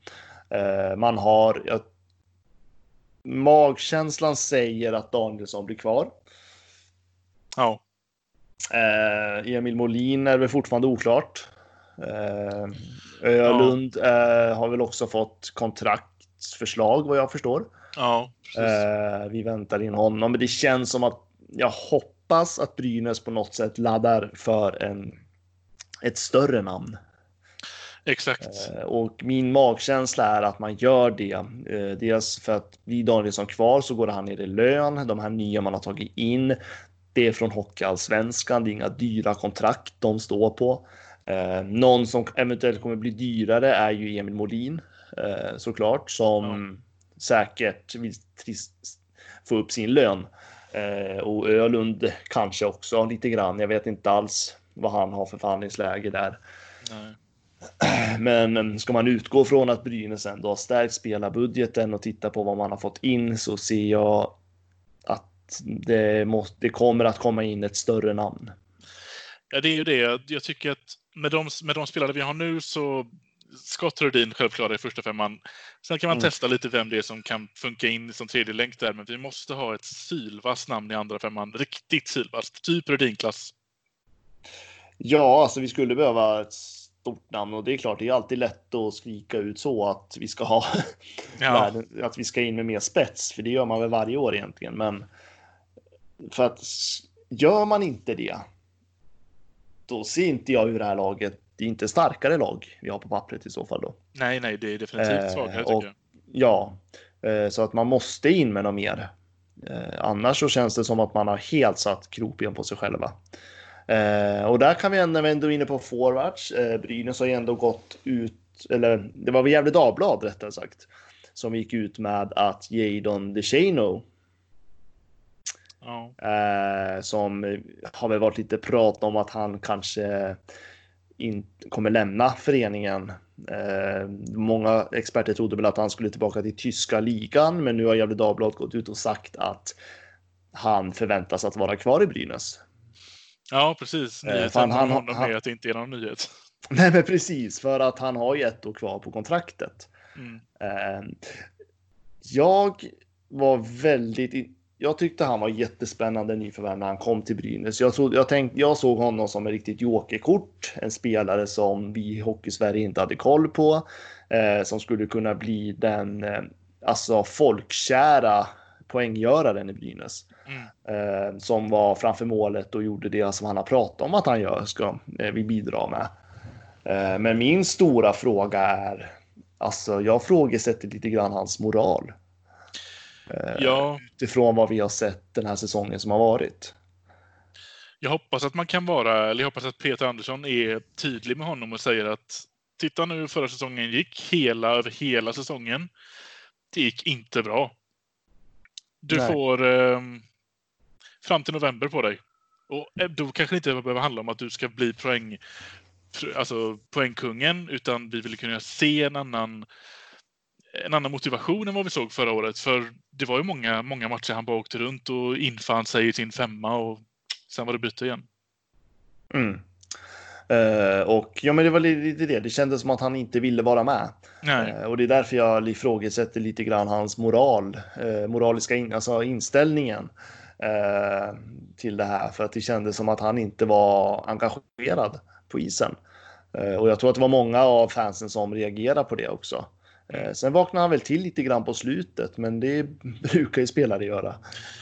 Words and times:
Eh, 0.51 0.97
man 0.97 1.19
har, 1.19 1.63
jag, 1.67 1.81
magkänslan 3.25 4.37
säger 4.37 4.93
att 4.93 5.13
Danielsson 5.13 5.67
blir 5.67 5.77
kvar. 5.77 6.11
Ja. 7.57 7.81
Eh, 8.71 9.53
Emil 9.55 9.77
Molin 9.77 10.27
är 10.27 10.39
väl 10.39 10.49
fortfarande 10.49 10.87
oklart. 10.87 11.49
Eh, 12.03 12.67
Ölund 13.23 13.97
ja. 14.03 14.55
har 14.55 14.69
väl 14.69 14.81
också 14.81 15.07
fått 15.07 15.51
kontraktsförslag 15.55 17.07
vad 17.07 17.19
jag 17.19 17.33
förstår. 17.33 17.65
Ja, 17.97 18.33
precis. 18.43 19.33
vi 19.33 19.43
väntar 19.43 19.83
in 19.83 19.95
honom, 19.95 20.33
men 20.33 20.41
det 20.41 20.49
känns 20.49 20.91
som 20.91 21.05
att 21.05 21.19
jag 21.49 21.71
hoppas 21.71 22.59
att 22.59 22.77
Brynäs 22.77 23.21
på 23.21 23.31
något 23.31 23.55
sätt 23.55 23.79
laddar 23.79 24.31
för 24.35 24.83
en, 24.83 25.13
ett 26.03 26.19
större 26.19 26.63
namn. 26.63 26.97
Exakt. 28.05 28.71
Och 28.85 29.25
min 29.25 29.53
magkänsla 29.53 30.25
är 30.25 30.43
att 30.43 30.59
man 30.59 30.75
gör 30.75 31.11
det. 31.11 31.45
Dels 32.01 32.39
för 32.39 32.53
att 32.53 32.85
blir 32.85 33.05
Danielsson 33.05 33.47
kvar 33.47 33.81
så 33.81 33.95
går 33.95 34.07
han 34.07 34.25
ner 34.25 34.41
i 34.41 34.47
lön. 34.47 35.07
De 35.07 35.19
här 35.19 35.31
nya 35.31 35.61
man 35.61 35.75
har 35.75 35.81
tagit 35.81 36.13
in. 36.15 36.57
Det 37.17 37.27
är 37.27 37.33
från 37.33 37.51
Hockeyallsvenskan. 37.51 38.65
Det 38.65 38.71
är 38.71 38.73
inga 38.73 38.89
dyra 38.89 39.35
kontrakt 39.35 39.95
de 39.99 40.21
står 40.21 40.51
på. 40.51 40.87
Någon 41.65 42.07
som 42.07 42.27
eventuellt 42.37 42.81
kommer 42.81 42.97
bli 42.97 43.11
dyrare 43.11 43.75
är 43.75 43.91
ju 43.91 44.19
Emil 44.19 44.35
Molin 44.35 44.81
såklart 45.57 46.11
som 46.11 46.79
ja. 47.15 47.21
säkert 47.21 47.95
vill 47.95 48.13
få 49.49 49.57
upp 49.57 49.73
sin 49.73 49.91
lön. 49.91 50.27
Och 51.23 51.49
Ölund 51.49 52.13
kanske 52.31 52.67
också 52.67 53.05
lite 53.05 53.29
grann. 53.31 53.59
Jag 53.59 53.69
vet 53.69 53.87
inte 53.87 54.11
alls 54.11 54.57
vad 54.75 54.93
han 54.93 55.13
har 55.13 55.27
för 55.27 55.39
förhandlingsläge 55.39 56.11
där. 56.11 56.39
Nej. 56.91 57.15
Men 58.19 58.79
ska 58.79 58.93
man 58.93 59.09
utgå 59.09 59.45
från 59.45 59.71
att 59.71 59.85
Brynäs 59.85 60.27
ändå 60.27 60.49
har 60.49 60.57
stärkt 60.57 60.95
spelarbudgeten 60.95 61.95
och 61.95 62.03
titta 62.03 62.31
på 62.31 62.43
vad 62.43 62.57
man 62.57 62.71
har 62.71 62.79
fått 62.79 62.99
in 63.03 63.39
så 63.39 63.57
ser 63.57 63.87
jag 63.87 64.31
det, 65.65 66.29
måste, 66.29 66.57
det 66.61 66.69
kommer 66.69 67.05
att 67.05 67.19
komma 67.19 67.45
in 67.45 67.65
ett 67.65 67.77
större 67.77 68.15
namn. 68.15 68.51
Ja, 69.51 69.61
det 69.61 69.69
är 69.69 69.77
ju 69.77 69.85
det. 69.85 70.21
Jag 70.27 70.43
tycker 70.43 70.71
att 70.71 70.99
med 71.15 71.31
de, 71.31 71.49
med 71.65 71.75
de 71.75 71.87
spelare 71.87 72.13
vi 72.13 72.21
har 72.21 72.35
nu 72.35 72.61
så 72.61 73.07
Scott 73.65 74.03
Rudin 74.03 74.35
självklart 74.35 74.73
i 74.73 74.79
första 74.79 75.03
femman. 75.03 75.39
Sen 75.87 75.99
kan 75.99 76.09
man 76.09 76.17
mm. 76.17 76.23
testa 76.23 76.47
lite 76.47 76.69
vem 76.69 76.89
det 76.89 76.99
är 76.99 77.03
som 77.03 77.23
kan 77.23 77.49
funka 77.55 77.89
in 77.89 78.13
som 78.13 78.27
tredje 78.27 78.55
länk 78.55 78.79
där, 78.79 78.93
men 78.93 79.05
vi 79.05 79.19
måste 79.19 79.55
ha 79.55 79.75
ett 79.75 79.85
sylvast 79.85 80.69
namn 80.69 80.91
i 80.91 80.95
andra 80.95 81.19
femman. 81.19 81.53
Riktigt 81.53 82.09
sylvast, 82.09 82.65
typ 82.65 82.89
Rudin-klass. 82.89 83.55
Ja, 84.99 85.43
alltså 85.43 85.61
vi 85.61 85.69
skulle 85.69 85.95
behöva 85.95 86.41
ett 86.41 86.53
stort 86.53 87.31
namn 87.31 87.55
och 87.55 87.65
det 87.65 87.73
är 87.73 87.79
klart, 87.79 87.99
det 87.99 88.09
är 88.09 88.13
alltid 88.13 88.39
lätt 88.39 88.75
att 88.75 88.95
skrika 88.95 89.39
ut 89.39 89.59
så 89.59 89.89
att 89.89 90.17
vi 90.21 90.29
ska 90.29 90.45
ha 90.45 90.65
ja. 91.41 91.73
att 92.03 92.19
vi 92.19 92.25
ska 92.25 92.41
in 92.41 92.57
med 92.57 92.67
mer 92.67 92.81
spets, 92.81 93.33
för 93.33 93.43
det 93.43 93.51
gör 93.51 93.65
man 93.65 93.81
väl 93.81 93.91
varje 93.91 94.17
år 94.17 94.35
egentligen. 94.35 94.75
Men 94.75 95.05
för 96.31 96.45
att 96.47 96.61
gör 97.29 97.65
man 97.65 97.83
inte 97.83 98.15
det, 98.15 98.37
då 99.87 100.05
ser 100.05 100.27
inte 100.27 100.53
jag 100.53 100.67
hur 100.67 100.79
det 100.79 100.85
här 100.85 100.97
laget, 100.97 101.41
det 101.57 101.65
är 101.65 101.69
inte 101.69 101.89
starkare 101.89 102.37
lag 102.37 102.67
vi 102.83 102.91
har 102.91 102.99
på 102.99 103.09
pappret 103.09 103.47
i 103.47 103.51
så 103.51 103.67
fall 103.67 103.81
då. 103.81 103.95
Nej, 104.13 104.41
nej, 104.41 104.57
det 104.57 104.75
är 104.75 104.79
definitivt 104.79 105.33
svagare 105.33 105.61
eh, 105.61 105.67
tycker 105.67 105.85
jag. 105.85 105.95
Ja, 106.33 106.77
eh, 107.23 107.49
så 107.49 107.63
att 107.63 107.73
man 107.73 107.87
måste 107.87 108.31
in 108.31 108.53
med 108.53 108.65
något 108.65 108.75
mer. 108.75 109.09
Eh, 109.67 109.99
annars 109.99 110.41
så 110.41 110.49
känns 110.49 110.75
det 110.75 110.85
som 110.85 111.01
att 111.01 111.15
man 111.15 111.29
har 111.29 111.37
helt 111.37 111.79
satt 111.79 112.11
kroppen 112.11 112.55
på 112.55 112.65
sig 112.65 112.77
själva. 112.77 113.13
Eh, 113.89 114.45
och 114.45 114.59
där 114.59 114.75
kan 114.75 114.93
vi 114.93 114.99
ändå, 114.99 115.13
när 115.13 115.23
vi 115.23 115.31
ändå 115.31 115.47
är 115.47 115.51
inne 115.51 115.67
på 115.67 115.79
forwards, 115.79 116.53
eh, 116.53 116.81
Brynäs 116.81 117.21
har 117.21 117.27
ju 117.27 117.33
ändå 117.33 117.55
gått 117.55 117.99
ut, 118.05 118.67
eller 118.71 119.11
det 119.15 119.31
var 119.31 119.43
väl 119.43 119.53
Gefle 119.53 119.71
Dagblad 119.71 120.23
rättare 120.23 120.53
sagt, 120.53 120.89
som 121.35 121.55
gick 121.55 121.73
ut 121.73 121.99
med 121.99 122.33
att 122.37 122.71
Jadon 122.71 123.35
DeShano 123.35 124.03
Ja. 125.87 126.15
Eh, 126.19 127.01
som 127.01 127.59
har 127.93 128.09
väl 128.09 128.19
varit 128.19 128.39
lite 128.39 128.59
prat 128.59 129.05
om 129.05 129.17
att 129.17 129.31
han 129.31 129.59
kanske 129.59 130.37
inte 131.17 131.69
kommer 131.69 131.91
lämna 131.91 132.31
föreningen. 132.31 133.13
Eh, 133.51 134.09
många 134.35 134.89
experter 134.93 135.35
trodde 135.35 135.57
väl 135.57 135.65
att 135.65 135.77
han 135.77 135.91
skulle 135.91 136.11
tillbaka 136.11 136.43
till 136.43 136.57
tyska 136.57 137.01
ligan, 137.01 137.65
men 137.65 137.77
nu 137.77 137.87
har 137.87 137.95
Gefle 137.95 138.15
Dagblad 138.15 138.55
gått 138.55 138.75
ut 138.75 138.89
och 138.89 138.97
sagt 138.97 139.37
att 139.37 139.75
han 140.53 140.93
förväntas 140.93 141.45
att 141.45 141.57
vara 141.57 141.77
kvar 141.77 142.03
i 142.03 142.07
Brynäs. 142.07 142.61
Ja, 143.51 143.77
precis. 143.79 144.25
Eh, 144.25 144.35
Nyheten 144.35 144.61
han, 144.61 144.71
han, 144.71 144.91
honom 144.91 145.17
är 145.17 145.35
att 145.35 145.45
det 145.45 145.51
inte 145.51 145.69
är 145.69 145.75
någon 145.75 145.91
nyhet. 145.91 146.31
Nej, 146.71 146.93
men 146.93 147.03
precis 147.03 147.61
för 147.61 147.81
att 147.81 147.99
han 147.99 148.17
har 148.17 148.35
ju 148.35 148.43
ett 148.43 148.67
år 148.67 148.73
kvar 148.73 148.99
på 148.99 149.11
kontraktet. 149.11 149.89
Mm. 150.17 150.41
Eh, 150.61 151.09
jag 152.33 152.85
var 153.29 153.83
väldigt. 153.83 154.57
Jag 154.79 154.99
tyckte 154.99 155.25
han 155.25 155.41
var 155.41 155.49
jättespännande 155.49 156.37
nyförvärv 156.37 156.79
när 156.79 156.87
han 156.87 156.97
kom 156.97 157.23
till 157.23 157.37
Brynäs. 157.37 157.81
Jag, 157.81 157.95
trodde, 157.95 158.17
jag, 158.17 158.29
tänkte, 158.29 158.61
jag 158.61 158.77
såg 158.77 158.99
honom 158.99 159.29
som 159.29 159.47
ett 159.47 159.51
riktigt 159.51 159.81
jokerkort, 159.81 160.75
en 160.77 160.91
spelare 160.91 161.47
som 161.47 161.93
vi 161.93 162.01
i 162.01 162.21
Hockeysverige 162.21 162.85
inte 162.85 163.01
hade 163.01 163.17
koll 163.17 163.49
på, 163.49 163.89
eh, 164.29 164.65
som 164.65 164.81
skulle 164.81 165.07
kunna 165.07 165.35
bli 165.35 165.73
den 165.73 166.25
eh, 166.25 166.41
alltså 166.87 167.25
folkkära 167.25 168.47
poänggöraren 168.89 169.71
i 169.71 169.73
Brynäs. 169.73 170.25
Mm. 170.47 170.63
Eh, 170.89 171.39
som 171.39 171.71
var 171.71 171.95
framför 171.95 172.25
målet 172.25 172.75
och 172.75 172.83
gjorde 172.83 173.09
det 173.09 173.35
som 173.35 173.47
han 173.47 173.57
har 173.57 173.65
pratat 173.65 174.01
om 174.01 174.15
att 174.15 174.27
han 174.27 174.41
gör, 174.41 174.65
ska 174.65 174.99
eh, 175.19 175.33
vi 175.33 175.45
bidra 175.45 175.87
med. 175.87 176.09
Eh, 176.85 177.19
men 177.19 177.39
min 177.39 177.65
stora 177.65 178.13
fråga 178.13 178.61
är, 178.61 179.11
alltså 179.59 180.01
jag 180.01 180.23
frågesätter 180.23 180.89
lite 180.89 181.11
grann 181.11 181.33
hans 181.33 181.61
moral. 181.61 182.13
Eh, 183.31 183.55
ja. 183.59 184.01
Utifrån 184.13 184.55
vad 184.55 184.69
vi 184.69 184.81
har 184.81 184.89
sett 184.89 185.35
den 185.35 185.47
här 185.47 185.57
säsongen 185.57 186.01
som 186.01 186.11
har 186.11 186.19
varit. 186.19 186.75
Jag 188.01 188.11
hoppas 188.11 188.45
att 188.45 188.55
man 188.55 188.67
kan 188.67 188.87
vara, 188.87 189.31
eller 189.31 189.41
jag 189.41 189.47
hoppas 189.47 189.65
att 189.65 189.79
Peter 189.79 190.07
Andersson 190.07 190.45
är 190.45 190.83
tydlig 190.95 191.37
med 191.37 191.47
honom 191.47 191.73
och 191.73 191.81
säger 191.81 192.05
att 192.05 192.43
titta 192.81 193.07
nu 193.07 193.29
förra 193.29 193.49
säsongen 193.49 193.91
gick 193.91 194.21
hela 194.33 194.69
över 194.69 194.91
hela 194.91 195.33
säsongen. 195.33 195.89
Det 196.75 196.81
gick 196.81 197.07
inte 197.07 197.43
bra. 197.43 197.77
Du 199.01 199.17
Nej. 199.17 199.33
får 199.33 199.67
eh, 199.67 200.01
fram 201.25 201.45
till 201.45 201.55
november 201.55 201.89
på 201.89 202.03
dig. 202.03 202.19
Och 202.69 203.01
eh, 203.01 203.09
då 203.09 203.33
kanske 203.33 203.55
det 203.55 203.57
inte 203.57 203.83
behöver 203.83 204.01
handla 204.01 204.21
om 204.21 204.29
att 204.29 204.39
du 204.39 204.51
ska 204.51 204.69
bli 204.69 204.93
poäng, 204.93 205.39
alltså 206.37 206.79
poängkungen, 206.91 207.69
utan 207.69 208.11
vi 208.11 208.21
vill 208.21 208.39
kunna 208.39 208.61
se 208.61 209.03
en 209.03 209.17
annan, 209.17 209.67
en 210.85 210.95
annan 210.95 211.13
motivation 211.13 211.69
än 211.69 211.75
vad 211.75 211.85
vi 211.85 211.91
såg 211.91 212.13
förra 212.13 212.33
året. 212.33 212.59
För 212.59 212.85
det 213.11 213.25
var 213.25 213.37
ju 213.37 213.43
många, 213.43 213.83
många 213.83 214.09
matcher 214.09 214.33
han 214.33 214.45
bara 214.45 214.57
åkte 214.57 214.79
runt 214.79 215.09
och 215.09 215.37
infann 215.37 215.87
sig 215.87 216.09
i 216.09 216.13
sin 216.13 216.33
femma 216.33 216.77
och 216.77 216.99
sen 217.49 217.67
var 217.67 217.73
det 217.73 217.79
byte 217.79 218.05
igen. 218.05 218.23
Mm. 219.35 219.61
Uh, 220.53 221.01
och 221.01 221.41
ja, 221.43 221.53
men 221.53 221.65
det 221.65 221.71
var 221.71 221.81
lite 221.81 222.27
det. 222.27 222.41
Det 222.41 222.51
kändes 222.51 222.81
som 222.81 222.91
att 222.91 223.01
han 223.01 223.17
inte 223.17 223.41
ville 223.41 223.63
vara 223.63 223.85
med. 223.85 224.09
Uh, 224.45 224.85
och 224.85 224.97
det 224.97 225.05
är 225.05 225.09
därför 225.09 225.37
jag 225.37 225.69
ifrågasätter 225.69 226.41
lite 226.41 226.65
grann 226.65 226.89
hans 226.89 227.19
moral, 227.19 227.81
uh, 228.05 228.27
moraliska 228.27 228.75
in, 228.75 228.93
alltså 228.93 229.23
inställningen 229.23 230.09
till 231.77 231.97
det 231.97 232.05
här. 232.05 232.29
För 232.29 232.45
att 232.45 232.53
det 232.53 232.61
kändes 232.61 232.97
som 232.97 233.09
att 233.09 233.21
han 233.21 233.39
inte 233.39 233.65
var 233.65 234.25
engagerad 234.29 235.21
på 235.49 235.59
isen. 235.59 235.95
och 236.79 236.89
jag 236.89 237.01
tror 237.01 237.11
att 237.11 237.15
det 237.15 237.21
var 237.21 237.29
många 237.29 237.63
av 237.63 237.89
fansen 237.89 238.31
som 238.31 238.55
reagerade 238.55 239.05
på 239.05 239.15
det 239.15 239.29
också. 239.29 239.67
Eh, 240.09 240.33
sen 240.33 240.53
vaknade 240.53 240.83
han 240.83 240.91
väl 240.91 241.01
till 241.01 241.23
lite 241.23 241.43
grann 241.43 241.65
på 241.65 241.75
slutet, 241.75 242.39
men 242.39 242.61
det 242.61 242.83
brukar 243.23 243.61
ju 243.61 243.67
spelare 243.67 244.05
göra 244.05 244.35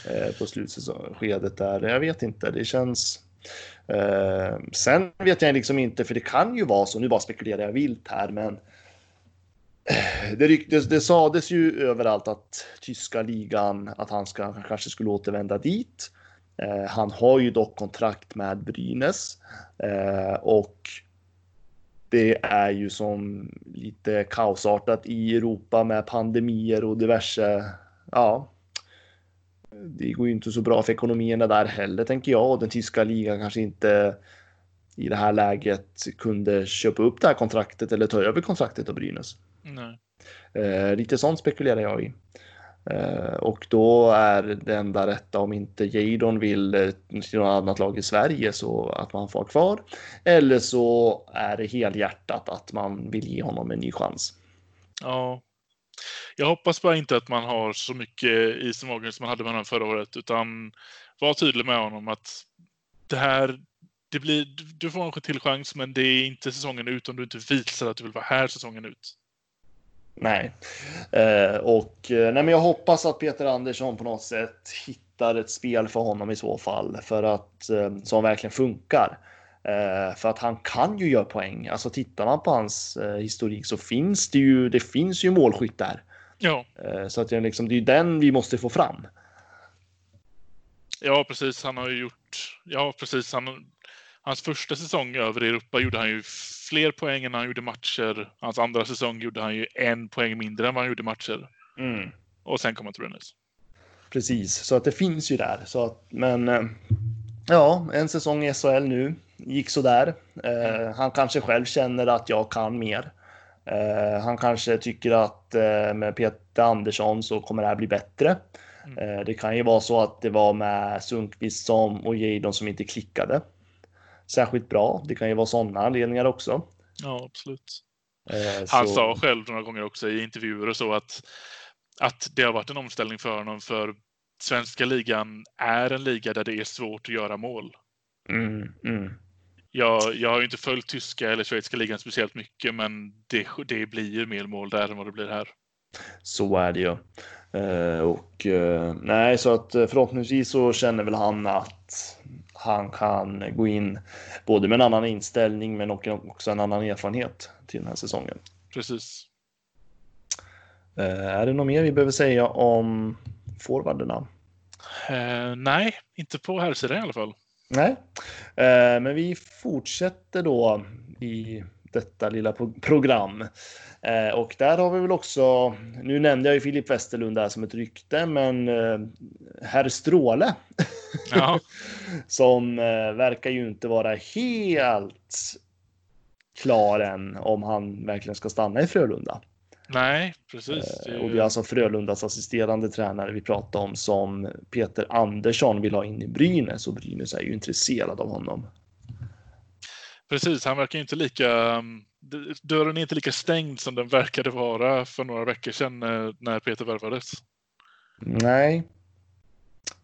eh, 0.09 0.35
på 0.39 0.45
slutskedet 0.45 1.57
där. 1.57 1.81
Jag 1.81 1.99
vet 1.99 2.23
inte, 2.23 2.51
det 2.51 2.65
känns 2.65 3.19
eh, 3.87 4.57
sen 4.71 5.11
vet 5.17 5.41
jag 5.41 5.53
liksom 5.53 5.79
inte, 5.79 6.03
för 6.03 6.13
det 6.13 6.19
kan 6.19 6.57
ju 6.57 6.65
vara 6.65 6.85
så, 6.85 6.99
nu 6.99 7.07
bara 7.07 7.19
spekulerar 7.19 7.61
jag 7.61 7.71
vilt 7.71 8.07
här, 8.07 8.29
men 8.29 8.59
det, 10.37 10.47
ryktes, 10.47 10.85
det 10.85 11.01
sades 11.01 11.51
ju 11.51 11.81
överallt 11.81 12.27
att 12.27 12.65
tyska 12.81 13.21
ligan, 13.21 13.93
att 13.97 14.09
han 14.09 14.25
ska, 14.25 14.53
kanske 14.53 14.89
skulle 14.89 15.09
återvända 15.09 15.57
dit. 15.57 16.11
Han 16.89 17.11
har 17.11 17.39
ju 17.39 17.51
dock 17.51 17.75
kontrakt 17.75 18.35
med 18.35 18.57
Brynäs 18.57 19.37
och 20.41 20.89
det 22.09 22.37
är 22.45 22.71
ju 22.71 22.89
som 22.89 23.49
lite 23.73 24.23
kaosartat 24.23 25.05
i 25.05 25.35
Europa 25.35 25.83
med 25.83 26.05
pandemier 26.05 26.83
och 26.83 26.97
diverse. 26.97 27.63
Ja, 28.11 28.51
det 29.85 30.11
går 30.11 30.27
ju 30.27 30.33
inte 30.33 30.51
så 30.51 30.61
bra 30.61 30.83
för 30.83 30.93
ekonomierna 30.93 31.47
där 31.47 31.65
heller 31.65 32.03
tänker 32.03 32.31
jag 32.31 32.51
och 32.51 32.59
den 32.59 32.69
tyska 32.69 33.03
ligan 33.03 33.39
kanske 33.39 33.61
inte 33.61 34.15
i 34.95 35.09
det 35.09 35.15
här 35.15 35.33
läget 35.33 36.05
kunde 36.17 36.65
köpa 36.65 37.03
upp 37.03 37.21
det 37.21 37.27
här 37.27 37.33
kontraktet 37.33 37.91
eller 37.91 38.07
ta 38.07 38.21
över 38.21 38.41
kontraktet 38.41 38.89
av 38.89 38.95
Brynäs. 38.95 39.37
Nej. 39.61 39.99
Eh, 40.53 40.95
lite 40.95 41.17
sånt 41.17 41.39
spekulerar 41.39 41.81
jag 41.81 42.03
i. 42.03 42.13
Eh, 42.91 43.33
och 43.33 43.67
då 43.69 44.11
är 44.11 44.43
det 44.43 44.75
enda 44.75 45.07
rätta 45.07 45.39
om 45.39 45.53
inte 45.53 45.85
Jadon 45.85 46.39
vill 46.39 46.75
eh, 46.75 46.89
till 47.09 47.39
något 47.39 47.63
annat 47.63 47.79
lag 47.79 47.97
i 47.97 48.01
Sverige 48.01 48.53
så 48.53 48.89
att 48.89 49.13
man 49.13 49.29
får 49.29 49.45
kvar. 49.45 49.83
Eller 50.23 50.59
så 50.59 51.21
är 51.33 51.57
det 51.57 51.65
helhjärtat 51.65 52.49
att 52.49 52.73
man 52.73 53.11
vill 53.11 53.27
ge 53.27 53.43
honom 53.43 53.71
en 53.71 53.79
ny 53.79 53.91
chans. 53.91 54.33
Ja. 55.01 55.41
Jag 56.35 56.45
hoppas 56.45 56.81
bara 56.81 56.95
inte 56.95 57.17
att 57.17 57.29
man 57.29 57.43
har 57.43 57.73
så 57.73 57.93
mycket 57.93 58.55
is 58.55 58.83
i 58.83 58.85
magen 58.85 59.13
som 59.13 59.23
man 59.23 59.29
hade 59.29 59.43
med 59.43 59.51
honom 59.51 59.65
förra 59.65 59.85
året, 59.85 60.17
utan 60.17 60.71
var 61.19 61.33
tydlig 61.33 61.65
med 61.65 61.79
honom 61.79 62.07
att 62.07 62.43
det 63.07 63.15
här, 63.15 63.59
det 64.11 64.19
blir, 64.19 64.47
du 64.79 64.91
får 64.91 65.05
en 65.05 65.11
till 65.11 65.39
chans, 65.39 65.75
men 65.75 65.93
det 65.93 66.01
är 66.01 66.25
inte 66.25 66.51
säsongen 66.51 66.87
ut 66.87 67.09
om 67.09 67.15
du 67.15 67.23
inte 67.23 67.37
visar 67.37 67.87
att 67.89 67.97
du 67.97 68.03
vill 68.03 68.13
vara 68.13 68.25
här 68.25 68.47
säsongen 68.47 68.85
ut. 68.85 69.17
Nej, 70.15 70.51
eh, 71.11 71.55
och 71.55 72.11
eh, 72.11 72.33
nej, 72.33 72.43
men 72.43 72.47
jag 72.47 72.59
hoppas 72.59 73.05
att 73.05 73.19
Peter 73.19 73.45
Andersson 73.45 73.97
på 73.97 74.03
något 74.03 74.21
sätt 74.21 74.69
hittar 74.87 75.35
ett 75.35 75.49
spel 75.49 75.87
för 75.87 75.99
honom 75.99 76.31
i 76.31 76.35
så 76.35 76.57
fall 76.57 76.97
för 77.03 77.23
att 77.23 77.69
eh, 77.69 77.97
som 78.03 78.23
verkligen 78.23 78.51
funkar. 78.51 79.17
Eh, 79.63 80.15
för 80.15 80.29
att 80.29 80.39
han 80.39 80.55
kan 80.55 80.97
ju 80.97 81.09
göra 81.09 81.25
poäng. 81.25 81.67
Alltså 81.67 81.89
tittar 81.89 82.25
man 82.25 82.41
på 82.41 82.51
hans 82.51 82.97
eh, 82.97 83.15
historik 83.15 83.65
så 83.65 83.77
finns 83.77 84.29
det 84.29 84.39
ju. 84.39 84.69
Det 84.69 84.79
finns 84.79 85.23
ju 85.23 85.31
målskytt 85.31 85.77
där. 85.77 86.03
Ja. 86.37 86.65
Eh, 86.83 87.07
så 87.07 87.21
att 87.21 87.29
det, 87.29 87.39
liksom, 87.39 87.69
det 87.69 87.75
är 87.75 87.81
den 87.81 88.19
vi 88.19 88.31
måste 88.31 88.57
få 88.57 88.69
fram. 88.69 89.07
Ja, 91.01 91.25
precis. 91.27 91.63
Han 91.63 91.77
har 91.77 91.89
ju 91.89 91.99
gjort. 91.99 92.59
Ja, 92.63 92.93
precis. 92.99 93.33
Han, 93.33 93.65
hans 94.21 94.41
första 94.41 94.75
säsong 94.75 95.15
över 95.15 95.43
i 95.43 95.47
Europa 95.47 95.79
gjorde 95.79 95.97
han 95.97 96.09
ju 96.09 96.23
fler 96.69 96.91
poäng 96.91 97.23
än 97.23 97.33
han 97.33 97.45
gjorde 97.45 97.61
matcher. 97.61 98.33
Hans 98.39 98.59
andra 98.59 98.85
säsong 98.85 99.19
gjorde 99.19 99.41
han 99.41 99.55
ju 99.55 99.65
en 99.75 100.09
poäng 100.09 100.37
mindre 100.37 100.67
än 100.67 100.73
vad 100.73 100.83
han 100.83 100.89
gjorde 100.89 101.03
matcher. 101.03 101.49
Mm. 101.77 102.09
Och 102.43 102.59
sen 102.59 102.75
kom 102.75 102.85
han 102.85 102.93
till 102.93 103.03
Brynäs. 103.03 103.33
Precis, 104.09 104.55
så 104.55 104.75
att 104.75 104.83
det 104.83 104.91
finns 104.91 105.31
ju 105.31 105.37
där. 105.37 105.59
Så 105.65 105.85
att, 105.85 106.05
men 106.09 106.47
eh, 106.47 106.61
ja, 107.47 107.87
en 107.93 108.09
säsong 108.09 108.45
i 108.45 108.53
SHL 108.53 108.83
nu 108.83 109.15
gick 109.37 109.69
så 109.69 109.81
där. 109.81 110.13
Eh, 110.43 110.95
han 110.95 111.11
kanske 111.11 111.41
själv 111.41 111.65
känner 111.65 112.07
att 112.07 112.29
jag 112.29 112.51
kan 112.51 112.79
mer. 112.79 113.11
Eh, 113.65 114.23
han 114.23 114.37
kanske 114.37 114.77
tycker 114.77 115.11
att 115.11 115.55
eh, 115.55 115.93
med 115.93 116.15
Peter 116.15 116.63
Andersson 116.63 117.23
så 117.23 117.41
kommer 117.41 117.61
det 117.61 117.67
här 117.67 117.75
bli 117.75 117.87
bättre. 117.87 118.37
Mm. 118.85 118.97
Eh, 118.97 119.25
det 119.25 119.33
kan 119.33 119.57
ju 119.57 119.63
vara 119.63 119.81
så 119.81 120.01
att 120.01 120.21
det 120.21 120.29
var 120.29 120.53
med 120.53 121.03
Sundqvist 121.03 121.65
som 121.65 122.07
och 122.07 122.15
Jadon 122.15 122.53
som 122.53 122.67
inte 122.67 122.83
klickade 122.83 123.41
särskilt 124.31 124.69
bra. 124.69 125.03
Det 125.07 125.15
kan 125.15 125.27
ju 125.29 125.33
vara 125.33 125.45
sådana 125.45 125.79
anledningar 125.79 126.25
också. 126.25 126.61
Ja, 127.03 127.25
absolut. 127.25 127.81
Eh, 128.29 128.67
Han 128.69 128.87
så- 128.87 128.93
sa 128.93 129.15
själv 129.21 129.43
några 129.47 129.61
gånger 129.61 129.83
också 129.83 130.09
i 130.09 130.23
intervjuer 130.23 130.69
och 130.69 130.77
så 130.77 130.93
att, 130.93 131.21
att 132.01 132.27
det 132.35 132.43
har 132.43 132.53
varit 132.53 132.69
en 132.69 132.77
omställning 132.77 133.19
för 133.19 133.37
honom 133.37 133.59
för 133.61 133.93
svenska 134.41 134.85
ligan 134.85 135.43
är 135.57 135.91
en 135.93 136.03
liga 136.03 136.33
där 136.33 136.43
det 136.43 136.53
är 136.53 136.63
svårt 136.63 137.09
att 137.09 137.15
göra 137.15 137.37
mål. 137.37 137.71
Mm, 138.29 138.73
mm. 138.87 139.13
Jag, 139.71 140.15
jag 140.15 140.29
har 140.29 140.37
ju 140.37 140.45
inte 140.45 140.57
följt 140.57 140.87
tyska 140.87 141.31
eller 141.31 141.43
schweiziska 141.43 141.77
ligan 141.77 141.99
speciellt 141.99 142.35
mycket, 142.35 142.75
men 142.75 142.91
det, 143.27 143.47
det 143.67 143.85
blir 143.85 144.11
ju 144.11 144.25
mer 144.25 144.47
mål 144.47 144.69
där 144.69 144.89
än 144.89 144.97
vad 144.97 145.07
det 145.07 145.11
blir 145.11 145.27
här. 145.27 145.49
Så 146.23 146.57
är 146.57 146.71
det 146.73 146.79
ju. 146.79 146.97
Eh, 147.61 147.99
och 147.99 148.45
eh, 148.45 148.93
nej, 149.01 149.37
så 149.37 149.53
att 149.53 149.75
eh, 149.75 149.87
förhoppningsvis 149.87 150.49
så 150.49 150.73
känner 150.73 151.03
väl 151.03 151.13
han 151.13 151.47
att 151.47 152.17
han 152.65 152.89
kan 152.89 153.43
gå 153.55 153.67
in 153.67 153.99
både 154.45 154.67
med 154.67 154.75
en 154.75 154.81
annan 154.81 155.05
inställning 155.05 155.77
men 155.77 155.91
också 155.91 156.51
en 156.51 156.59
annan 156.59 156.83
erfarenhet 156.83 157.49
till 157.67 157.79
den 157.79 157.87
här 157.87 157.95
säsongen. 157.95 158.37
Precis. 158.73 159.27
Eh, 160.97 161.27
är 161.27 161.45
det 161.45 161.53
något 161.53 161.67
mer 161.67 161.83
vi 161.83 161.91
behöver 161.91 162.11
säga 162.11 162.47
om 162.47 163.17
forwarderna? 163.59 164.27
Eh, 165.09 165.55
nej, 165.55 165.93
inte 166.15 166.39
på 166.39 166.59
här 166.59 166.73
sidan 166.73 166.97
i 166.97 167.01
alla 167.01 167.13
fall. 167.13 167.33
Nej, 167.69 167.95
eh, 168.55 168.99
men 168.99 169.15
vi 169.15 169.35
fortsätter 169.35 170.43
då 170.43 170.81
i 171.19 171.63
detta 171.95 172.29
lilla 172.29 172.51
pro- 172.51 172.73
program. 172.81 173.41
Eh, 174.01 174.29
och 174.35 174.55
där 174.59 174.77
har 174.77 174.91
vi 174.91 174.99
väl 174.99 175.11
också, 175.11 175.75
nu 176.03 176.19
nämnde 176.19 176.49
jag 176.49 176.53
ju 176.53 176.61
Filip 176.61 176.89
Westerlund 176.89 177.35
där 177.35 177.49
som 177.49 177.63
ett 177.63 177.73
rykte, 177.75 178.25
men 178.25 178.67
eh, 178.67 178.99
herr 179.61 179.89
Stråle 179.89 180.53
Ja, 181.31 181.59
som 182.27 182.79
eh, 182.79 183.11
verkar 183.13 183.49
ju 183.49 183.67
inte 183.67 183.87
vara 183.87 184.15
helt 184.15 185.53
klar 186.61 186.99
än 186.99 187.37
om 187.37 187.63
han 187.63 188.05
verkligen 188.05 188.35
ska 188.35 188.49
stanna 188.49 188.81
i 188.81 188.87
Frölunda. 188.87 189.41
nej, 189.89 190.33
precis. 190.51 191.01
Det 191.05 191.11
ju- 191.11 191.17
Och 191.19 191.29
det 191.29 191.37
är 191.37 191.41
alltså 191.41 191.63
Frölundas 191.63 192.23
assisterande 192.23 192.89
tränare 192.89 193.31
vi 193.31 193.41
pratar 193.41 193.79
om 193.79 193.95
som 193.95 194.47
Peter 194.71 195.05
Andersson 195.09 195.81
vill 195.81 195.93
ha 195.95 196.05
in 196.05 196.21
i 196.21 196.27
Brynäs 196.27 196.87
och 196.87 196.93
Brynäs 196.93 197.33
är 197.33 197.41
ju 197.41 197.53
intresserad 197.53 198.19
av 198.19 198.29
honom. 198.29 198.67
Precis, 200.29 200.65
han 200.65 200.77
verkar 200.77 200.99
inte 200.99 201.15
lika... 201.15 201.51
mm, 201.51 202.05
Dörren 202.61 202.97
är 202.97 203.01
inte 203.01 203.15
lika 203.15 203.31
stängd 203.31 203.79
som 203.79 203.95
den 203.95 204.07
verkade 204.07 204.49
vara 204.49 205.05
för 205.05 205.23
några 205.23 205.45
veckor 205.45 205.71
sedan 205.71 206.03
eh, 206.03 206.33
när 206.39 206.59
Peter 206.59 206.85
värvades. 206.85 207.31
Nej. 208.21 208.83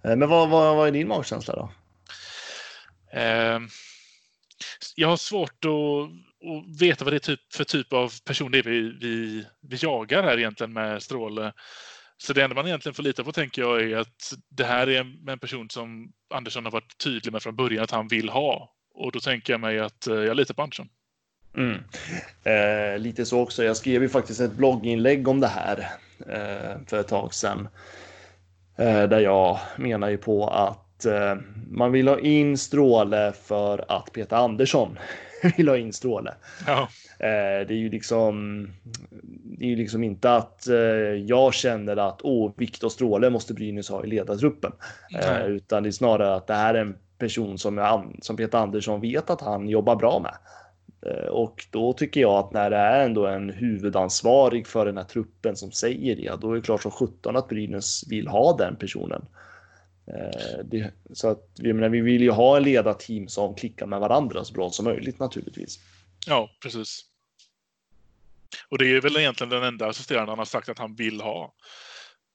Eh, 0.04 0.16
Men 0.16 0.30
vad, 0.30 0.50
vad, 0.50 0.76
vad 0.76 0.88
är 0.88 0.92
din 0.92 1.08
magkänsla 1.08 1.56
då? 1.56 1.72
Eh, 3.20 3.60
jag 4.96 5.08
har 5.08 5.18
svårt 5.18 5.66
att, 5.66 5.72
att 6.50 6.82
veta 6.82 7.06
vad 7.06 7.14
det 7.14 7.18
är 7.18 7.20
typ, 7.20 7.54
för 7.54 7.64
typ 7.64 7.94
av 7.94 8.14
person 8.26 8.52
det 8.52 8.58
är 8.58 8.64
vi, 8.64 8.98
vi, 9.02 9.46
vi 9.62 9.78
jagar 9.82 10.24
här 10.24 10.38
egentligen 10.38 10.74
med 10.74 11.04
Stråle. 11.04 11.54
Så 12.18 12.34
det 12.34 12.44
enda 12.44 12.56
man 12.56 12.68
egentligen 12.68 12.94
får 12.94 13.04
lita 13.04 13.24
på 13.24 13.32
tänker 13.32 13.62
jag 13.62 13.82
är 13.82 13.98
att 13.98 14.34
det 14.50 14.64
här 14.64 14.90
är 14.90 15.30
en 15.30 15.40
person 15.40 15.70
som 15.70 16.12
Andersson 16.34 16.66
har 16.66 16.72
varit 16.72 16.98
tydlig 16.98 17.32
med 17.32 17.44
från 17.44 17.56
början 17.56 17.84
att 17.84 17.92
han 17.92 18.08
vill 18.08 18.30
ha. 18.30 18.74
Och 18.94 19.12
då 19.12 19.20
tänker 19.20 19.54
jag 19.54 19.60
mig 19.60 19.80
att 19.80 20.08
eh, 20.08 20.16
jag 20.16 20.38
litar 20.38 20.54
på 20.54 20.62
Andersson. 20.62 20.90
Mm. 21.58 21.78
Eh, 22.44 23.00
lite 23.00 23.26
så 23.26 23.42
också. 23.42 23.64
Jag 23.64 23.78
skrev 23.78 24.02
ju 24.02 24.10
faktiskt 24.10 24.42
ett 24.42 24.54
blogginlägg 24.54 25.28
om 25.28 25.40
det 25.40 25.48
här 25.48 25.90
eh, 26.28 26.78
för 26.88 27.00
ett 27.00 27.08
tag 27.08 27.34
sedan. 27.34 27.68
Eh, 28.78 29.04
där 29.04 29.20
jag 29.20 29.60
menar 29.78 30.10
ju 30.10 30.18
på 30.18 30.48
att 30.48 31.06
eh, 31.06 31.36
man 31.70 31.92
vill 31.92 32.08
ha 32.08 32.20
in 32.20 32.58
Stråle 32.58 33.34
för 33.44 33.86
att 33.88 34.12
Peter 34.14 34.36
Andersson 34.36 35.00
vill 35.58 35.68
ha 35.68 35.78
in 35.78 35.94
Stråle. 35.94 36.34
Ja, 36.68 36.90
Eh, 37.22 37.68
det 37.68 37.74
är 37.74 37.78
ju 37.78 37.90
liksom. 37.90 38.68
Det 39.44 39.66
är 39.66 39.70
ju 39.70 39.76
liksom 39.76 40.04
inte 40.04 40.36
att 40.36 40.68
jag 41.26 41.54
känner 41.54 41.98
att 41.98 42.20
åh, 42.24 42.52
Viktor 42.58 42.90
Stråle 42.90 43.30
måste 43.30 43.54
Brynäs 43.54 43.90
ha 43.90 44.04
i 44.04 44.08
ledartruppen, 44.08 44.72
Nej. 45.12 45.52
utan 45.52 45.84
det 45.84 45.90
är 45.90 45.92
snarare 45.92 46.36
att 46.36 46.48
det 46.48 46.54
här 46.54 46.74
är 46.74 46.82
en 46.82 46.96
person 47.22 47.58
som, 47.58 47.78
jag, 47.78 48.16
som 48.22 48.38
Peter 48.38 48.58
Andersson 48.58 49.02
vet 49.02 49.30
att 49.30 49.42
han 49.42 49.70
jobbar 49.70 49.96
bra 49.96 50.20
med. 50.20 50.38
Eh, 51.06 51.28
och 51.28 51.68
då 51.72 51.94
tycker 51.94 52.22
jag 52.22 52.34
att 52.34 52.54
när 52.54 52.70
det 52.70 52.78
är 52.78 53.06
ändå 53.06 53.28
en 53.28 53.50
huvudansvarig 53.50 54.68
för 54.68 54.86
den 54.86 54.98
här 54.98 55.04
truppen 55.04 55.56
som 55.56 55.72
säger 55.72 56.16
det, 56.16 56.42
då 56.42 56.52
är 56.52 56.56
det 56.56 56.62
klart 56.62 56.82
som 56.82 56.92
sjutton 56.92 57.36
att 57.36 57.48
Brynäs 57.48 58.04
vill 58.10 58.28
ha 58.28 58.58
den 58.58 58.76
personen. 58.76 59.26
Eh, 60.08 60.66
det, 60.66 60.94
så 61.14 61.30
att 61.30 61.48
vi, 61.60 61.74
menar, 61.74 61.90
vi 61.90 62.02
vill 62.02 62.22
ju 62.22 62.32
ha 62.32 62.58
en 62.58 62.64
ledarteam 62.64 63.28
som 63.28 63.56
klickar 63.56 63.86
med 63.86 64.00
varandra 64.00 64.44
så 64.44 64.54
bra 64.54 64.70
som 64.70 64.86
möjligt 64.86 65.20
naturligtvis. 65.20 65.80
ja, 66.28 66.50
precis. 66.64 67.06
Och 68.70 68.78
det 68.78 68.96
är 68.96 69.02
väl 69.02 69.18
egentligen 69.18 69.50
den 69.50 69.64
enda 69.64 69.88
assisterande 69.88 70.32
han 70.32 70.40
har 70.40 70.46
sagt 70.46 70.70
att 70.70 70.80
han 70.80 70.96
vill 70.96 71.22
ha. 71.22 71.54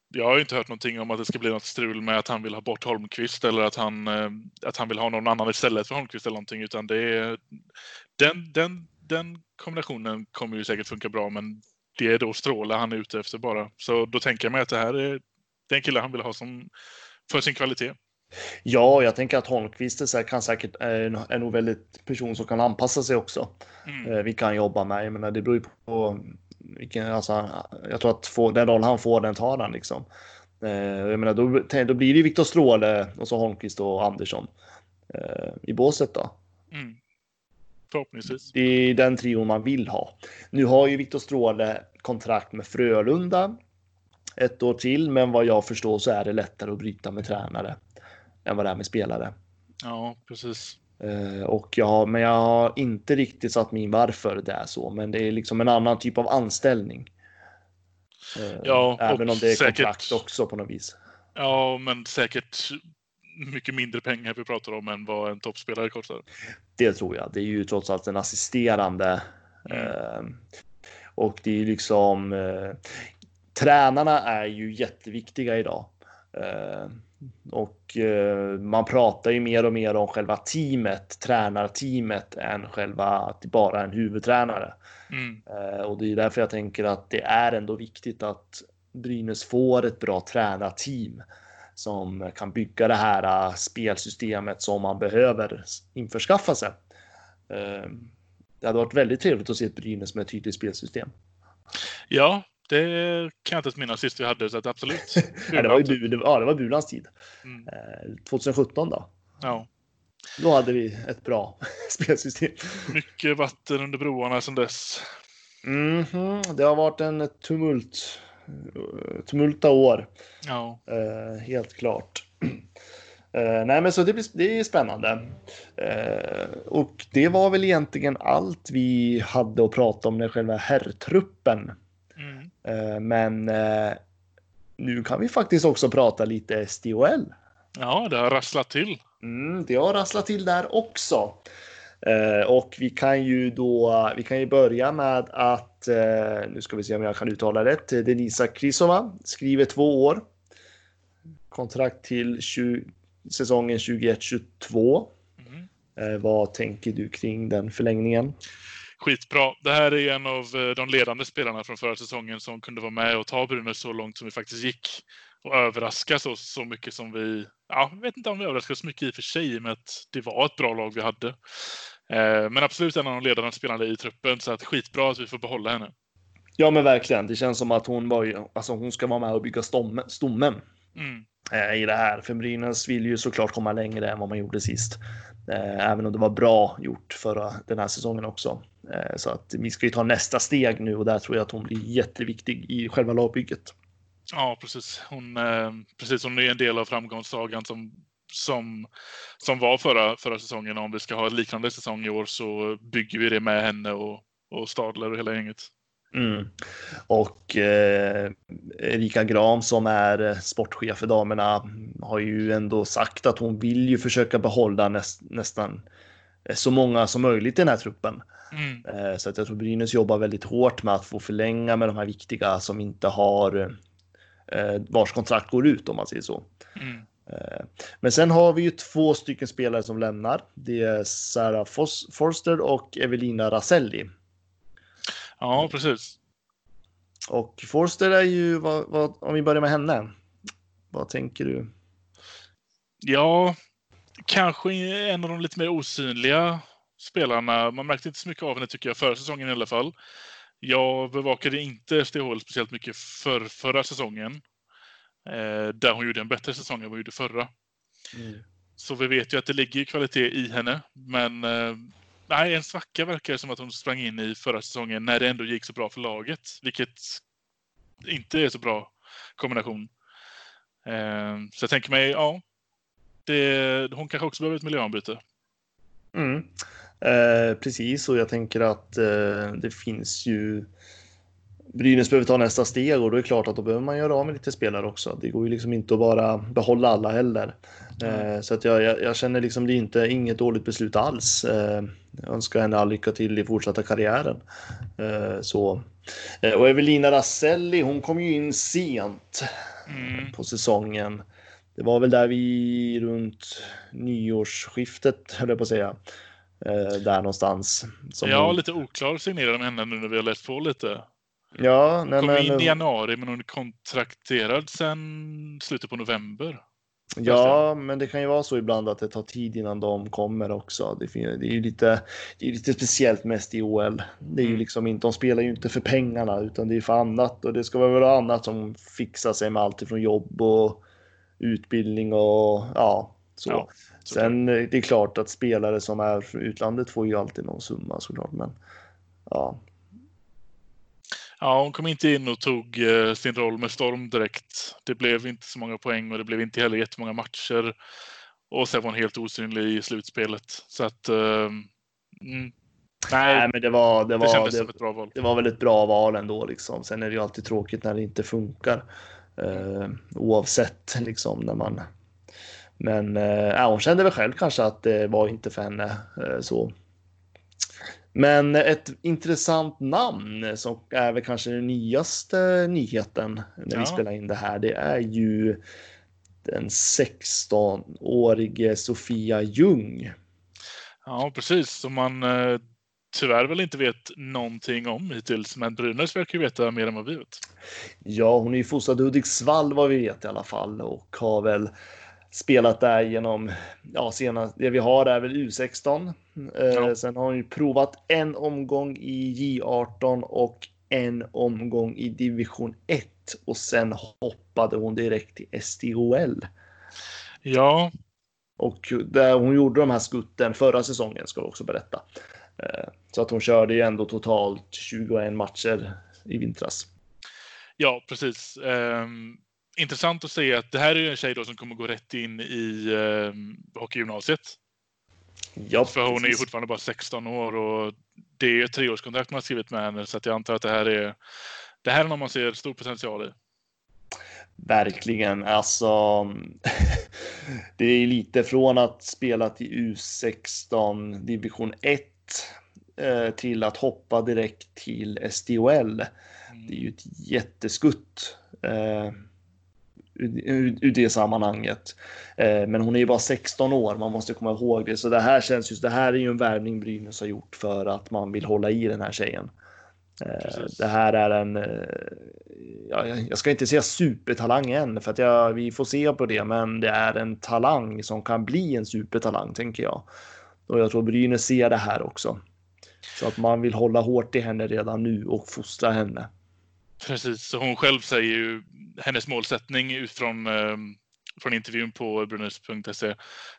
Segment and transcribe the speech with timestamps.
[0.09, 2.29] Jag har ju inte hört någonting om att det ska bli något strul med att
[2.29, 4.31] han vill ha bort Holmqvist eller att han, eh,
[4.63, 7.39] att han vill ha någon annan istället för Holmqvist eller någonting, utan det är
[8.19, 11.63] den, den, den kombinationen kommer ju säkert funka bra, men
[11.99, 13.71] det är då Stråle han är ute efter bara.
[13.77, 15.21] Så då tänker jag mig att det här är
[15.69, 16.69] den kille han vill ha som
[17.31, 17.95] för sin kvalitet.
[18.63, 22.61] Ja, jag tänker att Holmqvist är, kan säkert är, är nog väldigt person som kan
[22.61, 23.49] anpassa sig också.
[23.87, 24.13] Mm.
[24.13, 25.07] Eh, vi kan jobba med.
[25.07, 26.21] Jag menar, det beror ju på
[26.79, 27.51] vilken, alltså,
[27.91, 30.05] jag tror att få, den roll han får, den tar han liksom.
[30.63, 34.47] Eh, jag menar, då, då blir det Viktor Stråle och så Holmqvist och Andersson
[35.15, 36.31] eh, i båset då.
[36.73, 36.97] Mm.
[37.93, 38.53] Förhoppningsvis.
[38.53, 40.19] Det är den trion man vill ha.
[40.51, 43.57] Nu har ju Viktor Stråle kontrakt med Frölunda
[44.37, 47.77] ett år till, men vad jag förstår så är det lättare att bryta med tränare
[48.45, 49.35] än vad det är med spelare.
[49.85, 50.79] Ja, precis.
[51.01, 54.91] Eh, och jag men jag har inte riktigt satt mig in varför det är så,
[54.91, 57.11] men det är liksom en annan typ av anställning.
[58.39, 60.97] Eh, Ja, även om det är säkert- kontrakt också på något vis.
[61.35, 62.57] Ja, men säkert
[63.53, 66.23] mycket mindre pengar vi pratar om än vad en toppspelare kostar.
[66.77, 67.31] Det tror jag.
[67.33, 69.23] Det är ju trots allt en assisterande.
[69.71, 69.83] Mm.
[69.87, 70.23] Eh,
[71.15, 72.35] och det är ju liksom.
[73.61, 75.85] Tränarna är ju jätteviktiga idag.
[77.51, 83.41] Och eh, man pratar ju mer och mer om själva teamet, tränarteamet, än själva att
[83.41, 84.75] det bara är en huvudtränare.
[85.11, 85.43] Mm.
[85.47, 88.63] Eh, och det är därför jag tänker att det är ändå viktigt att
[88.93, 91.23] Brynäs får ett bra tränarteam
[91.75, 96.71] som kan bygga det här eh, spelsystemet som man behöver införskaffa sig.
[97.49, 97.91] Eh,
[98.61, 101.11] Det hade varit väldigt trevligt att se ett Brynäs med ett tydligt spelsystem.
[102.09, 105.15] Ja, det kan jag inte ens minnas sist vi hade, så att absolut.
[105.53, 107.07] Ja, det var ju Bu- det, ja, det var Burans tid.
[107.45, 107.69] Mm.
[107.69, 109.11] Eh, 2017 då.
[109.43, 109.67] Ja,
[110.43, 111.59] Då hade vi ett bra
[111.91, 112.51] spelsystem.
[112.95, 115.01] mycket vatten under broarna sedan dess.
[115.65, 118.21] Mhm, Det har varit en tumult,
[119.27, 120.09] tumulta år.
[120.47, 122.23] Ja, Eh, helt klart.
[123.33, 125.27] Eh, nej, men så det, blir, det är spännande.
[125.77, 131.73] Eh, och det var väl egentligen allt vi hade att prata om när själva herrtruppen.
[132.67, 133.93] Eh, men eh,
[134.77, 137.25] nu kan vi faktiskt också prata lite SDHL.
[137.79, 138.99] ja det har rasslat till.
[139.23, 141.33] Mm, det har rasslat till där också.
[142.01, 146.77] Eh, och vi kan ju då, vi kan ju börja med att, eh, nu ska
[146.77, 150.25] vi se om jag kan uttala rätt, Denisa Krisova skriver två år.
[151.49, 152.85] Kontrakt till 20,
[153.31, 155.09] säsongen 21-22.
[155.47, 155.69] Mm.
[155.97, 158.33] Eh, vad tänker du kring den förlängningen?
[158.99, 159.53] Skitbra.
[159.63, 162.91] Det här är en av eh, de ledande spelarna från förra säsongen som kunde vara
[162.91, 164.89] med och ta Brynäs så långt som vi faktiskt gick.
[165.45, 167.47] Och överraska så, så mycket som vi...
[167.69, 170.07] Ja, jag vet inte om vi överraskade så mycket i och för sig, med att
[170.13, 171.29] det var ett bra lag vi hade.
[172.11, 175.27] Eh, men absolut en av de ledande spelarna i truppen, så att skitbra att vi
[175.27, 175.91] får behålla henne.
[176.57, 177.27] Ja, men verkligen.
[177.27, 180.11] Det känns som att hon var ju, alltså hon ska vara med och bygga stommen,
[180.11, 180.55] stommen
[180.97, 181.25] Mm.
[181.53, 182.21] eh, i det här.
[182.21, 184.99] För Brynäs vill ju såklart komma längre än vad man gjorde sist.
[185.49, 188.63] Eh, även om det var bra gjort förra den här säsongen också.
[188.93, 191.51] Eh, så att vi ska ju ta nästa steg nu och där tror jag att
[191.51, 193.75] hon blir jätteviktig i själva lagbygget.
[194.33, 195.03] Ja, precis.
[195.11, 197.93] Hon, eh, precis, hon är en del av framgångssagan som,
[198.33, 198.87] som,
[199.39, 200.79] som var förra, förra säsongen.
[200.79, 203.93] Om vi ska ha en liknande säsong i år så bygger vi det med henne
[203.93, 205.63] och, och Stadler och hela gänget.
[206.17, 206.49] Mm.
[207.07, 208.31] Och eh,
[208.79, 211.63] Erika Gram som är eh, sportchef för damerna
[212.03, 215.83] har ju ändå sagt att hon vill ju försöka behålla näst, nästan
[216.45, 218.23] eh, så många som möjligt i den här truppen.
[218.53, 218.85] Mm.
[218.87, 221.97] Eh, Så att jag tror Brynäs jobbar väldigt hårt med att få förlänga med de
[221.97, 223.77] här viktiga som inte har
[224.53, 226.43] eh, vars kontrakt går ut om man säger så.
[226.81, 227.03] Mm.
[228.01, 230.43] Men sen har vi ju två stycken spelare som lämnar.
[230.55, 231.65] Det är Sarah
[232.13, 234.11] Forster och Evelina Raselli.
[235.41, 236.19] Ja, precis.
[237.29, 240.11] Och Forster är ju, vad, vad, om vi börjar med henne.
[240.91, 241.71] Vad tänker du?
[242.99, 243.55] Ja,
[244.27, 244.73] kanske
[245.11, 246.61] en av de lite mer osynliga
[246.99, 247.71] spelarna.
[247.71, 249.93] Man märkte inte så mycket av henne tycker jag förra säsongen i alla fall.
[250.61, 254.33] Jag bevakade inte SDHL speciellt mycket för förra säsongen.
[255.29, 257.49] Eh, där hon gjorde en bättre säsong än vad hon gjorde förra.
[258.77, 260.81] Så vi vet ju att det ligger kvalitet i henne.
[260.93, 261.77] Men eh,
[262.29, 265.29] nej, en svacka verkar det som att hon sprang in i förra säsongen när det
[265.29, 266.49] ändå gick så bra för laget.
[266.63, 267.01] Vilket
[268.07, 268.93] inte är så bra
[269.37, 269.89] kombination.
[270.87, 272.41] Eh, så jag tänker mig, ja.
[273.25, 275.21] Det, hon kanske också behöver ett miljöombyte.
[276.15, 276.49] Mm.
[277.01, 280.65] Eh, precis, och jag tänker att eh, det finns ju
[281.77, 284.15] Brynäs behöver ta nästa steg och då är det klart att då behöver man göra
[284.15, 285.19] av med lite spelare också.
[285.23, 287.55] Det går ju liksom inte att bara behålla alla heller.
[288.05, 291.45] Eh, så att jag, jag, jag känner liksom det är inte inget dåligt beslut alls.
[291.45, 291.83] Eh,
[292.23, 294.37] jag önskar henne all lycka till i fortsatta karriären.
[294.99, 295.83] Eh, så.
[296.41, 299.45] Eh, och Evelina Raselli, hon kom ju in sent
[299.89, 300.33] Mm.
[300.33, 301.23] på säsongen.
[301.77, 303.63] Det var väl där vi runt
[303.93, 305.97] nyårsskiftet, höll jag på att säga.
[306.67, 307.85] Eh, där någonstans.
[308.13, 310.99] Som är hon- lite oklar signerad med henne nu när vi har läst på lite.
[311.59, 316.63] Ja, nej, kom men, in i januari men hon är kontrakterad sedan slutet på november.
[317.17, 320.51] ja, men det kan ju vara så ibland att det tar tid innan de kommer
[320.51, 320.97] också.
[321.01, 322.03] Det är ju lite,
[322.39, 324.03] det är lite speciellt mest i OL.
[324.19, 324.59] Det är ju Mm.
[324.59, 327.65] liksom inte, de spelar ju inte för pengarna utan det är för annat och det
[327.65, 330.83] ska väl vara annat som fixar sig med allt ifrån jobb och
[331.39, 333.51] utbildning och ja, så.
[333.51, 333.69] Ja.
[334.05, 337.61] Sen eh, det är klart att spelare som är från utlandet får ju alltid någon
[337.61, 338.51] summa såklart, men
[339.31, 339.59] ja.
[341.41, 344.77] Ja, hon kom inte in och tog eh, sin roll med storm direkt.
[344.85, 347.75] Det blev inte så många poäng och det blev inte heller jättemånga matcher.
[348.51, 350.45] Och sen var hon helt osynlig i slutspelet.
[350.69, 351.09] Så att...
[351.09, 351.47] Uh,
[352.21, 352.53] mm,
[353.13, 354.05] nej, nej, men det var...
[354.05, 355.11] Det, var, det, val.
[355.15, 356.85] Det var väl ett bra val ändå liksom.
[356.85, 358.85] Sen är det ju alltid tråkigt när det inte funkar.
[359.43, 361.81] Uh, oavsett liksom när man...
[362.79, 366.73] Men uh, hon kände väl själv kanske att det var inte för henne uh, så.
[368.19, 373.81] Men ett intressant namn som är väl kanske den nyaste nyheten när ja.
[373.81, 374.59] vi spelar in det här.
[374.59, 375.63] Det är ju
[376.43, 380.13] den 16-årige Sofia Ljung.
[381.07, 381.71] Ja, precis.
[381.71, 382.59] Som man eh,
[383.17, 385.57] tyvärr väl inte vet någonting om hittills.
[385.57, 387.39] Men Brynäs verkar ju veta mer än vad vi vet.
[388.05, 391.43] Ja, hon är ju fostrad i Hudiksvall vad vi vet i alla fall och har
[391.43, 391.69] väl
[392.37, 393.51] spelat där genom,
[393.93, 396.13] ja, senast, det vi har är väl U16.
[396.55, 396.95] Eh, ja.
[396.95, 403.07] sen har hon ju provat en omgång i J18 och en omgång i division 1
[403.45, 406.47] och sen hoppade hon direkt till SDHL.
[407.43, 407.93] Ja.
[408.57, 412.03] Och där hon gjorde de här skutten förra säsongen ska vi också berätta.
[412.59, 415.93] Eh, så att hon körde ju ändå totalt 21 matcher
[416.25, 416.87] i vintras.
[417.77, 418.59] Ja, precis.
[418.63, 419.39] Um,
[419.77, 422.91] intressant att se att det här är en tjej som kommer gå rätt in i
[422.91, 424.41] um, hockeygymnasiet.
[425.69, 427.95] Ja, För hon är ju fortfarande bara 16 år och
[428.37, 430.71] det är ett treårskontrakt man har skrivit med henne så att jag antar att det
[430.71, 431.15] här är
[431.83, 433.33] det här är något man ser stor potential i.
[434.57, 436.25] Verkligen, alltså.
[437.77, 442.03] det är lite från att spela till U16 division 1
[442.97, 445.97] eh, till att hoppa direkt till SDHL.
[446.69, 449.13] Det är ju ett jätteskutt eh,
[450.19, 451.97] ur, ur det sammanhanget.
[452.37, 454.97] Eh, men hon är ju bara 16 år, man måste komma ihåg det.
[454.97, 457.87] Så det här känns just, det här är ju en värvning Brynäs har gjort för
[457.87, 459.51] att man vill hålla i den här tjejen.
[460.43, 460.79] Precis.
[460.79, 461.59] Det här är en,
[462.91, 466.45] ja, jag ska inte säga supertalang än för att jag, vi får se på det,
[466.45, 470.03] men det är en talang som kan bli en supertalang tänker jag.
[470.67, 472.41] Och jag tror Brynäs ser det här också.
[473.19, 476.29] Så att man vill hålla hårt i henne redan nu och fostra henne.
[477.07, 478.63] Precis, så hon själv säger ju
[478.99, 480.77] hennes målsättning utifrån eh,
[481.41, 483.15] från intervjun på brunus.se,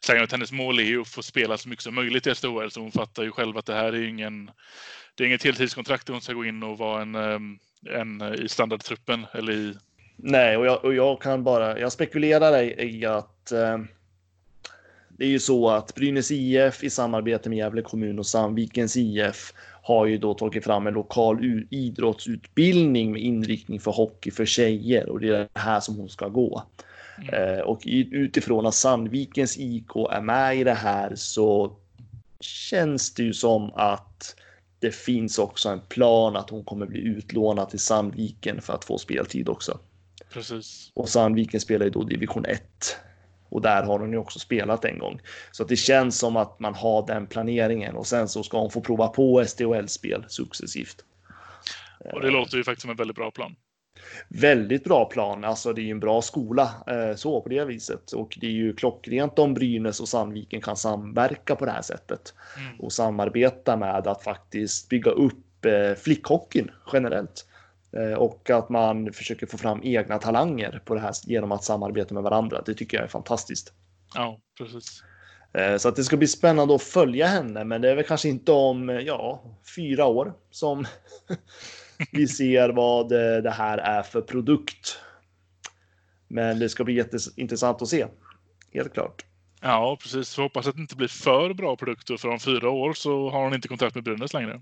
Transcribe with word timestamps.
säger 0.06 0.24
att 0.24 0.32
hennes 0.32 0.52
mål 0.52 0.80
är 0.80 0.84
ju 0.84 1.02
att 1.02 1.08
få 1.08 1.24
spela 1.24 1.58
så 1.58 1.70
mycket 1.70 1.84
som 1.84 1.96
möjligt 1.96 2.28
i 2.28 2.36
SDHL. 2.36 2.72
Så 2.72 2.82
hon 2.82 2.92
fattar 2.92 3.24
ju 3.24 3.32
själv 3.32 3.58
att 3.58 3.66
det 3.66 3.74
här 3.74 3.94
är 3.94 4.08
ingen, 4.08 4.52
det 5.16 5.24
är 5.24 5.28
inget 5.28 5.44
heltidskontrakt 5.44 6.06
där 6.06 6.14
hon 6.14 6.22
ska 6.22 6.34
gå 6.34 6.46
in 6.46 6.64
och 6.64 6.78
vara 6.78 7.02
en, 7.02 7.16
ehm, 7.16 7.60
en 7.90 8.22
i 8.34 8.50
standardtruppen 8.50 9.26
eller 9.34 9.54
i. 9.54 9.78
Nej, 10.16 10.58
och 10.58 10.66
jag, 10.66 10.86
och 10.86 10.94
jag 10.94 11.22
kan 11.22 11.44
bara, 11.44 11.80
jag 11.80 11.92
spekulerar 11.92 12.64
i, 12.64 12.98
i 12.98 13.06
att 13.06 13.52
eh, 13.52 13.78
det 15.18 15.26
är 15.26 15.30
ju 15.30 15.40
så 15.40 15.70
att 15.70 15.96
Brynäs 15.96 16.32
IF 16.32 16.84
i 16.84 16.90
samarbete 16.90 17.50
med 17.50 17.58
Gävle 17.58 17.82
kommun 17.82 18.20
och 18.20 18.26
Sandvikens 18.26 18.98
IF 18.98 19.54
har 19.82 20.06
ju 20.06 20.18
då 20.18 20.34
tagit 20.34 20.64
fram 20.64 20.88
en 20.88 20.94
lokal 20.94 21.66
idrottsutbildning 21.70 23.12
med 23.12 23.22
inriktning 23.22 23.80
för 23.80 23.92
hockey 23.92 24.32
för 24.32 24.46
tjejer 24.46 25.10
och 25.10 25.20
det 25.20 25.28
är 25.28 25.50
det 25.54 25.60
här 25.60 25.80
som 25.80 25.96
hon 25.96 26.10
ska 26.10 26.28
gå. 26.28 26.64
Mm. 27.18 27.34
Eh, 27.34 27.60
och 27.60 27.82
utifrån 28.12 28.66
att 28.66 28.76
Sandvikens 28.76 29.58
IK 29.58 29.96
är 30.12 30.22
med 30.22 30.58
i 30.58 30.64
det 30.64 30.74
här 30.74 31.16
så 31.16 31.76
känns 32.40 33.14
det 33.14 33.24
ju 33.24 33.34
som 33.34 33.72
att 33.76 34.36
det 34.80 34.92
finns 34.92 35.40
också 35.40 35.70
en 35.70 35.80
plan 35.80 36.36
att 36.36 36.50
hon 36.50 36.64
kommer 36.64 36.86
bli 36.86 37.00
utlånad 37.00 37.70
till 37.70 37.80
Sandviken 37.80 38.62
för 38.62 38.74
att 38.74 38.86
få 38.86 38.98
speltid 38.98 39.50
också. 39.50 39.80
Precis. 40.34 40.92
Och 40.94 41.10
Sandviken 41.10 41.62
spelar 41.62 41.86
ju 41.86 41.92
då 41.92 42.04
division 42.04 42.46
1 42.46 42.98
och 43.50 43.62
där 43.62 43.84
har 43.84 44.00
hon 44.00 44.12
ju 44.12 44.18
också 44.18 44.40
spelat 44.40 44.86
en 44.86 45.00
gång. 45.00 45.22
Så 45.52 45.64
att 45.64 45.70
det 45.70 45.76
känns 45.76 46.20
som 46.20 46.36
att 46.36 46.60
man 46.60 46.76
har 46.76 47.08
den 47.08 47.28
planeringen 47.28 47.96
och 47.96 48.08
sen 48.08 48.28
så 48.28 48.44
ska 48.44 48.60
hon 48.60 48.72
få 48.72 48.82
prova 48.82 49.08
på 49.08 49.46
SDHL-spel 49.48 50.26
successivt. 50.28 51.04
Och 52.14 52.22
det 52.22 52.30
låter 52.30 52.58
ju 52.58 52.64
faktiskt 52.64 52.82
som 52.82 52.92
en 52.92 52.98
väldigt 52.98 53.18
bra 53.18 53.32
plan. 53.32 53.56
Väldigt 54.30 54.84
bra 54.84 55.06
plan, 55.06 55.44
alltså 55.44 55.74
det 55.74 55.82
är 55.82 55.84
ju 55.84 55.92
en 55.92 56.00
bra 56.00 56.22
skola 56.22 56.72
eh, 56.88 57.16
så 57.16 57.42
på 57.42 57.50
det 57.50 57.66
viset 57.66 58.12
och 58.12 58.38
det 58.42 58.48
är 58.48 58.52
ju 58.52 58.74
klockrent 58.74 59.40
om 59.40 59.54
Brynäs 59.54 60.00
och 60.00 60.08
Sandviken 60.08 60.62
kan 60.62 60.78
samverka 60.78 61.56
på 61.56 61.66
det 61.66 61.72
här 61.72 61.82
sättet 61.82 62.34
mm. 62.58 62.80
och 62.80 62.94
samarbeta 62.94 63.78
med 63.78 64.08
att 64.08 64.24
faktiskt 64.24 64.90
bygga 64.90 65.12
upp 65.12 65.66
eh, 65.66 65.96
flickhockeyn 65.98 66.72
generellt. 66.94 67.46
Eh, 67.98 68.14
och 68.14 68.50
att 68.50 68.70
man 68.70 69.14
försöker 69.14 69.48
få 69.48 69.58
fram 69.58 69.82
egna 69.84 70.18
talanger 70.18 70.82
på 70.86 70.96
det 70.96 71.02
här 71.02 71.14
genom 71.24 71.52
att 71.52 71.64
samarbeta 71.64 72.14
med 72.14 72.24
varandra. 72.24 72.62
Det 72.66 72.74
tycker 72.74 72.98
jag 72.98 73.04
är 73.04 73.10
fantastiskt. 73.10 73.74
Ja, 74.16 74.40
precis. 74.58 75.04
Eh, 75.54 75.78
så 75.78 75.90
att 75.90 75.96
det 75.96 76.04
ska 76.04 76.18
bli 76.18 76.28
spännande 76.28 76.76
att 76.76 76.84
följa 76.84 77.28
henne, 77.28 77.64
men 77.64 77.82
det 77.82 77.92
är 77.92 77.96
väl 77.96 78.06
kanske 78.06 78.30
inte 78.30 78.52
om 78.52 78.90
ja, 78.90 79.44
fyra 79.76 80.06
år 80.06 80.34
som 80.52 80.86
vi 82.12 82.28
ser 82.28 82.70
vad 82.70 83.10
det 83.44 83.54
här 83.58 83.78
är 83.78 84.02
för 84.02 84.22
produkt. 84.22 85.00
Men 86.28 86.60
det 86.60 86.70
ska 86.70 86.84
bli 86.84 86.94
jätteintressant 86.94 87.82
att 87.82 87.88
se. 87.88 88.06
Helt 88.74 88.94
klart. 88.94 89.26
Ja, 89.62 89.98
precis. 90.02 90.38
Vi 90.38 90.44
hoppas 90.44 90.68
att 90.68 90.76
det 90.76 90.82
inte 90.82 90.96
blir 90.96 91.08
för 91.08 91.54
bra 91.54 91.76
produkter, 91.76 92.18
för 92.18 92.30
om 92.30 92.40
fyra 92.40 92.70
år 92.70 92.94
så 92.94 93.30
har 93.30 93.44
hon 93.44 93.54
inte 93.54 93.68
kontrakt 93.68 93.96
med 93.96 94.04
Brynäs 94.04 94.34
längre. 94.34 94.62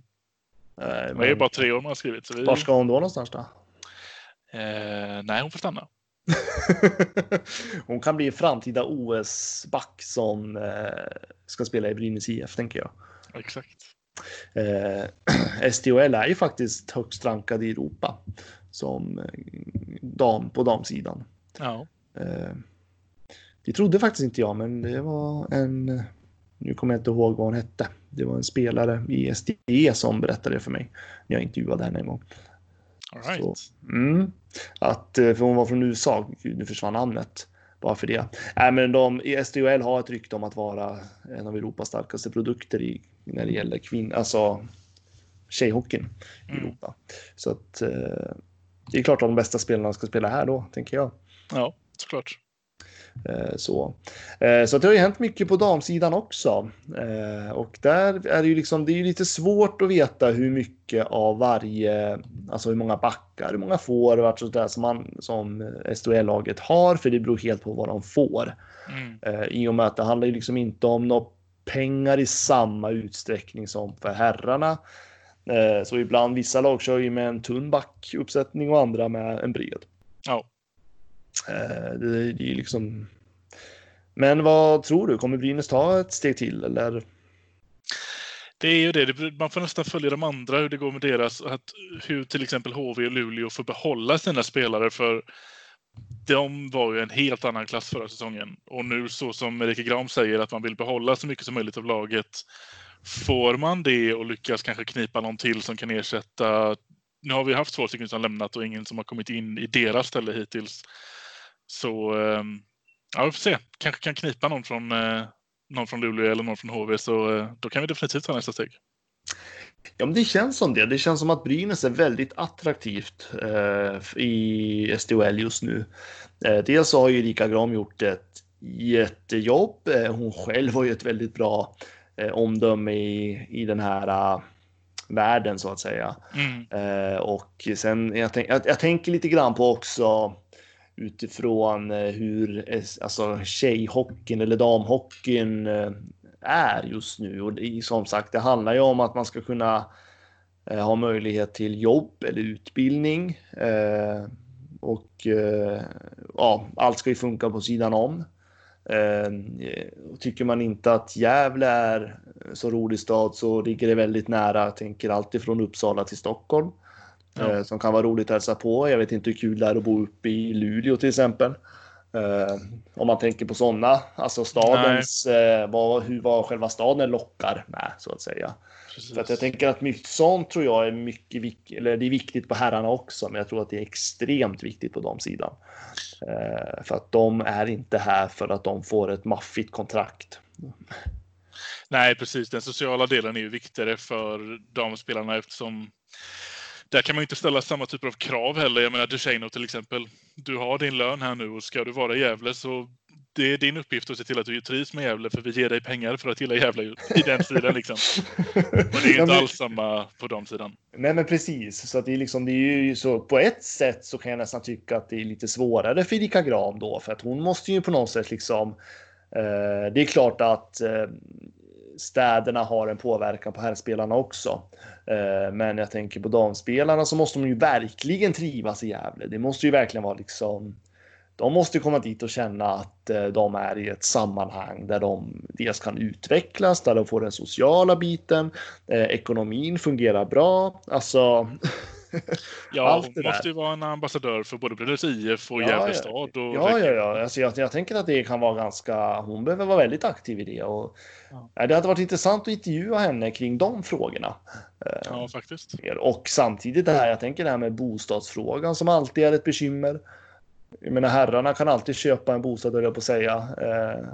Nej, 0.78 1.08
men... 1.08 1.18
Det 1.18 1.28
är 1.28 1.36
bara 1.36 1.50
tre 1.50 1.72
år 1.72 1.82
man 1.82 1.90
har 1.90 1.96
skrivit. 1.96 2.26
Så 2.26 2.34
vi... 2.34 2.44
Var 2.44 2.56
ska 2.56 2.74
hon 2.74 2.88
då 2.88 2.94
någonstans 2.94 3.30
då? 3.30 3.40
Eh, 4.52 5.24
nej, 5.24 5.42
hon 5.42 5.52
får 5.52 5.60
stanna. 5.60 5.88
hon 7.88 8.02
kan 8.02 8.16
bli 8.18 8.32
framtida 8.32 8.84
OS-back 8.84 10.02
som 10.02 10.58
eh, 10.58 11.18
ska 11.46 11.66
spela 11.66 11.90
i 11.90 11.96
Brynäs 11.96 12.30
IF, 12.30 12.56
tänker 12.56 12.80
jag. 12.80 12.92
Exakt. 13.34 13.82
Eh, 14.54 15.70
SDHL 15.72 16.14
är 16.14 16.28
ju 16.28 16.36
faktiskt 16.36 16.92
högst 16.92 17.26
rankad 17.26 17.64
i 17.64 17.72
Europa 17.72 18.18
som 18.72 19.20
eh, 19.20 19.26
dam 20.02 20.50
på 20.50 20.64
damsidan. 20.64 21.24
Ja. 21.60 21.88
Eh, 22.18 22.52
det 23.66 23.74
trodde 23.74 24.00
faktiskt 24.00 24.24
inte 24.24 24.42
jag, 24.42 24.56
men 24.56 24.82
det 24.82 25.02
var 25.02 25.54
en 25.54 26.04
nu 26.58 26.74
kommer 26.74 26.94
jag 26.94 27.00
inte 27.00 27.10
ihåg 27.10 27.38
vad 27.38 27.48
hon 27.48 27.54
hette. 27.54 27.88
Det 28.10 28.26
var 28.26 28.36
en 28.36 28.44
spelare 28.44 29.06
i 29.10 29.36
SDE 29.36 29.94
som 29.94 30.22
berättade 30.22 30.56
det 30.56 30.60
för 30.60 30.72
mig 30.72 30.92
när 31.28 31.36
jag 31.36 31.44
intervjuade 31.44 31.84
henne 31.84 32.00
en 32.00 32.08
gång. 32.08 32.24
All 33.12 33.22
right. 33.22 33.58
Så, 33.58 33.74
mm, 33.90 34.32
att, 34.80 35.18
eh, 35.18 35.34
för 35.34 35.46
hon 35.46 35.56
var 35.56 35.66
från 35.66 35.84
USA, 35.84 36.30
nu 36.44 36.66
försvann 36.66 36.94
namnet. 36.94 37.48
Bara 37.82 37.96
för 37.96 38.08
det. 38.08 38.28
Äh, 38.56 38.72
men 38.72 38.92
de, 38.92 39.22
i 39.22 39.46
SDHL 39.46 39.82
har 39.82 40.00
ett 40.00 40.10
rykte 40.10 40.36
om 40.36 40.44
att 40.44 40.56
vara 40.56 41.00
en 41.38 41.48
av 41.48 41.58
Europas 41.58 41.88
starkaste 41.88 42.30
produkter 42.32 42.82
i, 42.82 43.02
när 43.24 43.46
det 43.46 43.52
gäller 43.52 43.78
kvinn, 43.78 44.14
alltså 44.14 44.66
tjejhockeyn 45.50 46.10
i 46.48 46.52
mm. 46.52 46.64
Europa. 46.64 46.96
Så 47.36 47.52
att 47.52 47.82
eh, 47.82 47.90
det 48.92 49.00
är 49.00 49.04
klart 49.04 49.22
att 49.22 49.30
de 49.30 49.36
bästa 49.36 49.60
spelarna 49.60 49.94
ska 49.94 50.08
spela 50.08 50.28
här 50.28 50.46
då, 50.46 50.66
tänker 50.72 50.98
jag. 50.98 51.12
Ja, 51.52 51.76
såklart. 51.98 52.40
Eh, 53.30 53.56
så. 53.56 53.94
Eh, 54.40 54.66
så 54.66 54.78
det 54.78 54.88
har 54.88 54.94
ju 54.94 55.00
hänt 55.00 55.20
mycket 55.20 55.48
på 55.48 55.56
damsidan 55.56 56.14
också. 56.14 56.70
Eh, 56.98 57.52
och 57.52 57.78
där 57.82 58.28
är 58.28 58.42
det 58.42 58.48
ju 58.48 58.56
liksom, 58.56 58.86
det 58.86 58.92
är 58.92 58.96
ju 58.96 59.04
lite 59.04 59.26
svårt 59.26 59.82
att 59.82 59.90
veta 59.90 60.28
hur 60.28 60.52
mycket 60.52 61.08
av 61.08 61.38
varje, 61.38 62.20
alltså 62.52 62.70
hur 62.70 62.76
många 62.76 62.98
backar, 62.98 63.52
hur 63.52 63.58
många 63.58 63.78
forwards 63.78 64.42
och 64.42 64.48
sådär 64.48 64.68
som, 64.68 64.82
man, 64.82 65.18
som 65.20 65.74
SHL-laget 65.96 66.60
har, 66.60 66.96
för 66.96 67.10
det 67.10 67.20
beror 67.20 67.38
helt 67.38 67.64
på 67.64 67.74
vad 67.74 67.88
de 67.88 68.02
får. 68.02 68.56
Mm. 68.90 69.44
I 69.52 69.68
och 69.68 69.76
med 69.76 69.86
att 69.86 69.96
det 69.96 70.04
handlar 70.04 70.28
ju 70.28 70.34
liksom 70.34 70.58
inte 70.58 70.88
om 70.88 71.08
några 71.08 71.26
pengar 71.66 72.18
i 72.18 72.26
samma 72.26 72.90
utsträckning 72.90 73.68
som 73.68 73.96
för 73.96 74.14
herrarna. 74.14 74.78
Så 75.86 75.98
ibland, 75.98 76.36
vissa 76.36 76.62
lag 76.62 76.82
kör 76.82 77.00
ju 77.00 77.10
med 77.10 77.28
en 77.28 77.42
tunn 77.42 77.72
backuppsättning 77.72 78.70
och 78.70 78.80
andra 78.80 79.10
med 79.10 79.40
en 79.40 79.52
bred. 79.52 79.86
Det, 82.00 82.34
det 82.34 82.52
är 82.52 82.56
liksom 82.56 83.08
men 84.16 84.44
vad 84.44 84.84
tror 84.84 85.08
du? 85.08 85.18
Kommer 85.18 85.38
Brynäs 85.38 85.68
ta 85.68 86.00
ett 86.00 86.14
steg 86.14 86.38
till 86.38 86.64
eller? 86.64 87.04
Det 88.58 88.68
är 88.68 88.80
ju 88.80 88.92
det. 88.92 89.32
Man 89.32 89.50
får 89.50 89.62
nästan 89.62 89.86
följa 89.86 90.10
de 90.10 90.24
andra, 90.24 90.58
hur 90.58 90.70
det 90.70 90.78
går 90.78 90.92
med 90.92 91.02
deras, 91.02 91.42
att, 91.42 91.62
hur 92.08 92.24
till 92.24 92.44
exempel 92.44 92.74
HV 92.74 93.06
och 93.06 93.12
Luleå 93.12 93.50
får 93.50 93.64
behålla 93.64 94.18
sina 94.18 94.44
spelare. 94.44 94.90
För 94.90 95.22
de 96.28 96.70
var 96.70 96.94
ju 96.94 97.02
en 97.02 97.10
helt 97.10 97.46
annan 97.46 97.66
klass 97.66 97.90
förra 97.90 98.08
säsongen. 98.08 98.58
Och 98.66 98.86
nu 98.86 99.10
så 99.10 99.34
som 99.34 99.62
Erika 99.62 99.82
Gram 99.82 100.10
säger 100.10 100.40
att 100.40 100.52
man 100.52 100.62
vill 100.62 100.76
behålla 100.76 101.16
så 101.16 101.28
mycket 101.28 101.46
som 101.46 101.54
möjligt 101.54 101.78
av 101.78 101.86
laget. 101.86 102.42
Får 103.26 103.58
man 103.58 103.84
det 103.84 104.14
och 104.14 104.26
lyckas 104.26 104.64
kanske 104.64 104.86
knipa 104.86 105.22
någon 105.22 105.38
till 105.38 105.62
som 105.62 105.78
kan 105.78 105.92
ersätta. 105.92 106.76
Nu 107.22 107.34
har 107.34 107.44
vi 107.44 107.54
haft 107.54 107.74
två 107.74 107.88
stycken 107.88 108.10
som 108.10 108.22
lämnat 108.22 108.56
och 108.56 108.66
ingen 108.66 108.86
som 108.86 108.98
har 108.98 109.04
kommit 109.04 109.30
in 109.30 109.58
i 109.58 109.68
deras 109.68 110.08
ställe 110.08 110.34
hittills. 110.34 110.84
Så 111.68 112.14
um, 112.14 112.64
Ja, 113.16 113.26
vi 113.26 113.32
får 113.32 113.40
se. 113.40 113.58
Kanske 113.78 114.02
kan 114.02 114.16
knipa 114.16 114.48
någon 114.48 114.64
från, 114.64 114.92
eh, 114.92 115.24
någon 115.70 115.88
från 115.88 116.02
Luleå 116.02 116.32
eller 116.32 116.44
någon 116.44 116.58
från 116.58 116.70
HV, 116.70 116.98
så 116.98 117.38
eh, 117.38 117.50
då 117.60 117.70
kan 117.70 117.82
vi 117.82 117.88
definitivt 117.88 118.24
ta 118.24 118.36
nästa 118.36 118.52
steg. 118.52 118.72
Ja, 119.98 120.06
men 120.06 120.16
det 120.16 120.24
känns 120.24 120.58
som 120.58 120.74
det. 120.74 120.86
Det 120.86 120.98
känns 120.98 121.20
som 121.20 121.30
att 121.30 121.44
Brynäs 121.44 121.84
är 121.84 121.90
väldigt 121.90 122.34
attraktivt 122.36 123.30
eh, 123.42 124.22
i 124.24 124.96
SDHL 125.00 125.40
just 125.40 125.64
nu. 125.64 125.86
Eh, 126.46 126.58
dels 126.58 126.90
så 126.90 127.02
har 127.02 127.10
ju 127.10 127.20
Erika 127.20 127.48
Gram 127.48 127.74
gjort 127.74 128.02
ett 128.02 128.44
jättejobb. 128.80 129.88
Eh, 129.88 130.16
hon 130.16 130.32
själv 130.32 130.74
har 130.74 130.84
ju 130.84 130.92
ett 130.92 131.06
väldigt 131.06 131.34
bra 131.34 131.76
eh, 132.18 132.32
omdöme 132.32 132.92
i, 132.92 133.48
i 133.50 133.66
den 133.66 133.80
här 133.80 134.34
uh, 134.36 134.42
världen 135.10 135.60
så 135.60 135.70
att 135.70 135.80
säga. 135.80 136.16
Mm. 136.36 137.22
Och 137.22 137.68
sen 137.76 138.16
jag, 138.16 138.34
tänk, 138.34 138.50
jag, 138.50 138.62
jag, 138.66 138.80
tänker 138.80 139.12
lite 139.12 139.28
grann 139.28 139.54
på 139.54 139.72
också 139.72 140.36
utifrån 140.96 141.92
eh, 141.92 142.12
hur 142.12 142.74
eh, 142.74 142.84
alltså, 143.02 143.40
tjejhockeyn 143.44 144.42
eller 144.42 144.58
damhockeyn 144.58 145.68
eh, 145.68 145.92
är 146.42 146.84
just 146.84 147.20
nu. 147.20 147.42
Och 147.42 147.54
som 147.84 148.06
sagt, 148.06 148.32
det 148.32 148.40
handlar 148.40 148.74
ju 148.74 148.80
om 148.80 149.00
att 149.00 149.16
man 149.16 149.26
ska 149.26 149.42
kunna 149.42 149.86
ha 150.70 150.96
möjlighet 150.96 151.54
till 151.54 151.82
jobb 151.82 152.24
eller 152.24 152.42
utbildning. 152.42 153.40
Och 154.80 155.28
ja, 156.34 156.68
allt 156.76 157.00
ska 157.00 157.10
ju 157.10 157.16
funka 157.16 157.50
på 157.50 157.62
sidan 157.62 157.94
om. 157.94 158.24
Tycker 160.20 160.46
man 160.46 160.62
inte 160.62 160.94
att 160.94 161.16
Gävle 161.16 161.68
är 161.68 162.20
så 162.54 162.70
rolig 162.70 163.00
stad 163.00 163.36
så 163.36 163.62
ligger 163.62 163.88
det 163.88 163.96
väldigt 163.96 164.28
nära. 164.28 164.64
Jag 164.64 164.78
tänker 164.78 165.10
alltid 165.10 165.42
från 165.42 165.62
Uppsala 165.62 166.04
till 166.04 166.18
Stockholm. 166.18 166.72
Ja. 167.40 167.52
Eh, 167.52 167.64
som 167.64 167.80
kan 167.80 167.94
vara 167.94 168.04
roligt 168.04 168.30
att 168.30 168.34
hälsa 168.34 168.56
på. 168.56 168.90
Jag 168.90 168.98
vet 168.98 169.12
inte 169.12 169.30
hur 169.30 169.38
kul 169.38 169.60
det 169.60 169.66
är 169.66 169.76
att 169.76 169.84
bo 169.84 170.04
uppe 170.04 170.30
i 170.30 170.54
Luleå 170.54 170.98
till 170.98 171.10
exempel. 171.10 171.54
Uh, 172.16 172.56
om 172.94 173.08
man 173.08 173.20
tänker 173.20 173.46
på 173.46 173.54
sådana, 173.54 174.00
alltså 174.16 174.46
stadens, 174.46 175.28
uh, 175.28 175.72
vad, 175.72 176.04
hur, 176.04 176.22
vad 176.22 176.46
själva 176.46 176.70
staden 176.70 177.10
lockar 177.10 177.66
med 177.68 177.92
så 177.98 178.12
att 178.12 178.22
säga. 178.22 178.54
Precis. 178.96 179.14
För 179.14 179.22
att 179.22 179.30
jag 179.30 179.40
tänker 179.40 179.68
att 179.68 179.82
mycket 179.82 180.08
sånt 180.08 180.50
tror 180.50 180.66
jag 180.66 180.88
är 180.88 180.92
mycket 180.92 181.78
eller 181.78 181.98
det 181.98 182.06
är 182.06 182.10
viktigt 182.10 182.48
på 182.48 182.56
herrarna 182.56 182.90
också, 182.90 183.30
men 183.30 183.40
jag 183.40 183.50
tror 183.50 183.62
att 183.62 183.70
det 183.70 183.78
är 183.78 183.82
extremt 183.82 184.64
viktigt 184.64 184.94
på 184.94 185.00
de 185.00 185.20
sidan. 185.20 185.54
Uh, 186.28 186.84
för 186.84 186.96
att 186.96 187.12
de 187.12 187.42
är 187.42 187.66
inte 187.66 187.98
här 187.98 188.28
för 188.28 188.50
att 188.50 188.64
de 188.64 188.84
får 188.84 189.12
ett 189.12 189.26
maffigt 189.26 189.72
kontrakt. 189.72 190.40
Nej, 191.90 192.16
precis. 192.16 192.50
Den 192.50 192.62
sociala 192.62 193.06
delen 193.08 193.36
är 193.36 193.40
ju 193.40 193.50
viktigare 193.50 193.98
för 193.98 194.60
damspelarna 194.74 195.38
eftersom 195.38 195.92
där 196.90 197.02
kan 197.02 197.16
man 197.16 197.22
inte 197.22 197.36
ställa 197.36 197.62
samma 197.62 197.86
typer 197.86 198.08
av 198.08 198.12
krav 198.12 198.58
heller. 198.58 198.82
Jag 198.82 198.92
menar 198.92 199.08
Ducheno 199.08 199.50
till 199.50 199.64
exempel. 199.64 200.08
Du 200.36 200.58
har 200.58 200.78
din 200.78 200.98
lön 200.98 201.22
här 201.22 201.36
nu 201.36 201.50
och 201.50 201.64
ska 201.64 201.84
du 201.84 201.92
vara 201.92 202.16
i 202.16 202.20
Gävle 202.20 202.54
så 202.54 202.90
det 203.36 203.54
är 203.54 203.58
din 203.58 203.78
uppgift 203.78 204.10
att 204.10 204.18
se 204.18 204.24
till 204.24 204.40
att 204.40 204.46
du 204.46 204.62
trivs 204.62 204.94
med 204.94 205.04
Gävle 205.04 205.30
för 205.30 205.42
vi 205.42 205.52
ger 205.52 205.70
dig 205.70 205.82
pengar 205.82 206.18
för 206.18 206.30
att 206.30 206.42
gilla 206.42 206.56
Gävle 206.56 206.84
i 207.16 207.22
den 207.26 207.44
stilen 207.44 207.76
liksom. 207.76 207.96
Och 208.66 209.00
det 209.04 209.10
är 209.10 209.20
inte 209.22 209.34
alls 209.34 209.52
samma 209.52 210.06
på 210.20 210.28
de 210.28 210.46
sidan. 210.46 210.76
Nej 210.98 211.14
men 211.14 211.26
precis, 211.26 211.90
så 211.90 211.98
att 211.98 212.06
det 212.06 212.14
är 212.14 212.18
liksom 212.18 212.46
det 212.46 212.52
är 212.52 212.78
ju 212.78 212.96
så 212.96 213.20
på 213.20 213.40
ett 213.40 213.64
sätt 213.64 214.06
så 214.06 214.18
kan 214.18 214.30
jag 214.30 214.38
nästan 214.38 214.62
tycka 214.62 214.98
att 214.98 215.10
det 215.10 215.16
är 215.16 215.26
lite 215.26 215.48
svårare 215.48 216.04
för 216.04 216.16
Erika 216.16 216.42
Gram 216.42 216.80
då 216.80 217.00
för 217.00 217.12
att 217.12 217.22
hon 217.22 217.42
måste 217.42 217.72
ju 217.72 217.82
på 217.82 217.92
något 217.92 218.10
sätt 218.10 218.32
liksom 218.32 218.70
eh, 219.36 219.94
det 219.94 220.02
är 220.02 220.06
klart 220.06 220.42
att 220.42 220.82
eh, 220.82 221.06
städerna 221.98 222.64
har 222.64 222.88
en 222.88 222.98
påverkan 222.98 223.54
på 223.54 223.62
herrspelarna 223.62 224.16
också. 224.16 224.62
Eh, 225.06 225.54
men 225.54 225.78
jag 225.78 225.92
tänker 225.92 226.20
på 226.20 226.30
damspelarna 226.30 227.06
så 227.06 227.16
måste 227.16 227.40
de 227.40 227.48
ju 227.48 227.56
verkligen 227.56 228.34
trivas 228.34 228.84
i 228.84 228.88
Gävle. 228.88 229.28
Det 229.28 229.40
måste 229.40 229.66
ju 229.66 229.72
verkligen 229.72 230.04
vara 230.04 230.14
liksom. 230.14 230.76
De 231.36 231.54
måste 231.54 231.80
komma 231.80 232.00
dit 232.00 232.24
och 232.24 232.30
känna 232.30 232.66
att 232.66 233.10
eh, 233.10 233.26
de 233.26 233.56
är 233.56 233.78
i 233.78 233.90
ett 233.90 234.04
sammanhang 234.04 234.88
där 234.88 235.00
de 235.00 235.42
dels 235.50 235.80
kan 235.80 235.98
utvecklas, 235.98 236.82
där 236.82 236.96
de 236.96 237.06
får 237.06 237.22
den 237.22 237.32
sociala 237.32 237.96
biten, 237.96 238.52
eh, 238.88 239.04
ekonomin 239.04 239.80
fungerar 239.80 240.26
bra. 240.26 240.82
Alltså 240.88 241.50
Ja, 242.72 243.04
hon 243.16 243.24
måste 243.24 243.48
ju 243.48 243.54
vara 243.54 243.74
en 243.74 243.84
ambassadör 243.84 244.44
för 244.44 244.58
både 244.58 244.76
Brynäs 244.76 245.04
IF 245.04 245.52
och 245.52 245.62
ja, 245.62 245.70
Gävle 245.70 245.94
stad. 245.94 246.38
Och 246.38 246.56
ja, 246.56 246.80
ja, 246.80 246.86
ja. 246.86 247.22
Alltså 247.22 247.42
jag, 247.42 247.54
jag, 247.58 247.72
tänker 247.72 247.96
att 247.96 248.06
det 248.06 248.24
kan 248.24 248.40
vara 248.40 248.56
ganska, 248.56 249.22
hon 249.22 249.44
behöver 249.44 249.66
vara 249.66 249.78
väldigt 249.78 250.04
aktiv 250.04 250.40
i 250.40 250.44
det. 250.44 250.64
Och, 250.64 250.96
ja. 251.56 251.68
Det 251.68 251.76
hade 251.76 251.88
varit 251.88 252.00
intressant 252.00 252.42
att 252.42 252.48
intervjua 252.48 252.98
henne 252.98 253.32
kring 253.32 253.58
de 253.58 253.84
frågorna. 253.84 254.36
Ja, 254.80 255.22
eh, 255.22 255.28
faktiskt. 255.28 255.76
Och 256.00 256.30
samtidigt 256.30 256.86
det 256.86 256.92
här, 256.92 257.10
jag 257.10 257.20
tänker 257.20 257.44
det 257.44 257.50
här 257.50 257.58
med 257.58 257.74
bostadsfrågan 257.74 258.76
som 258.76 258.90
alltid 258.90 259.24
är 259.24 259.32
ett 259.32 259.44
bekymmer. 259.44 260.00
Jag 260.80 260.94
menar 260.94 261.10
herrarna 261.10 261.54
kan 261.54 261.68
alltid 261.68 261.96
köpa 261.96 262.34
en 262.34 262.42
bostad, 262.42 262.74
höll 262.74 262.84
jag 262.84 262.94
på 262.94 262.98
att 262.98 263.04
säga. 263.04 263.48
Eh, 263.62 264.10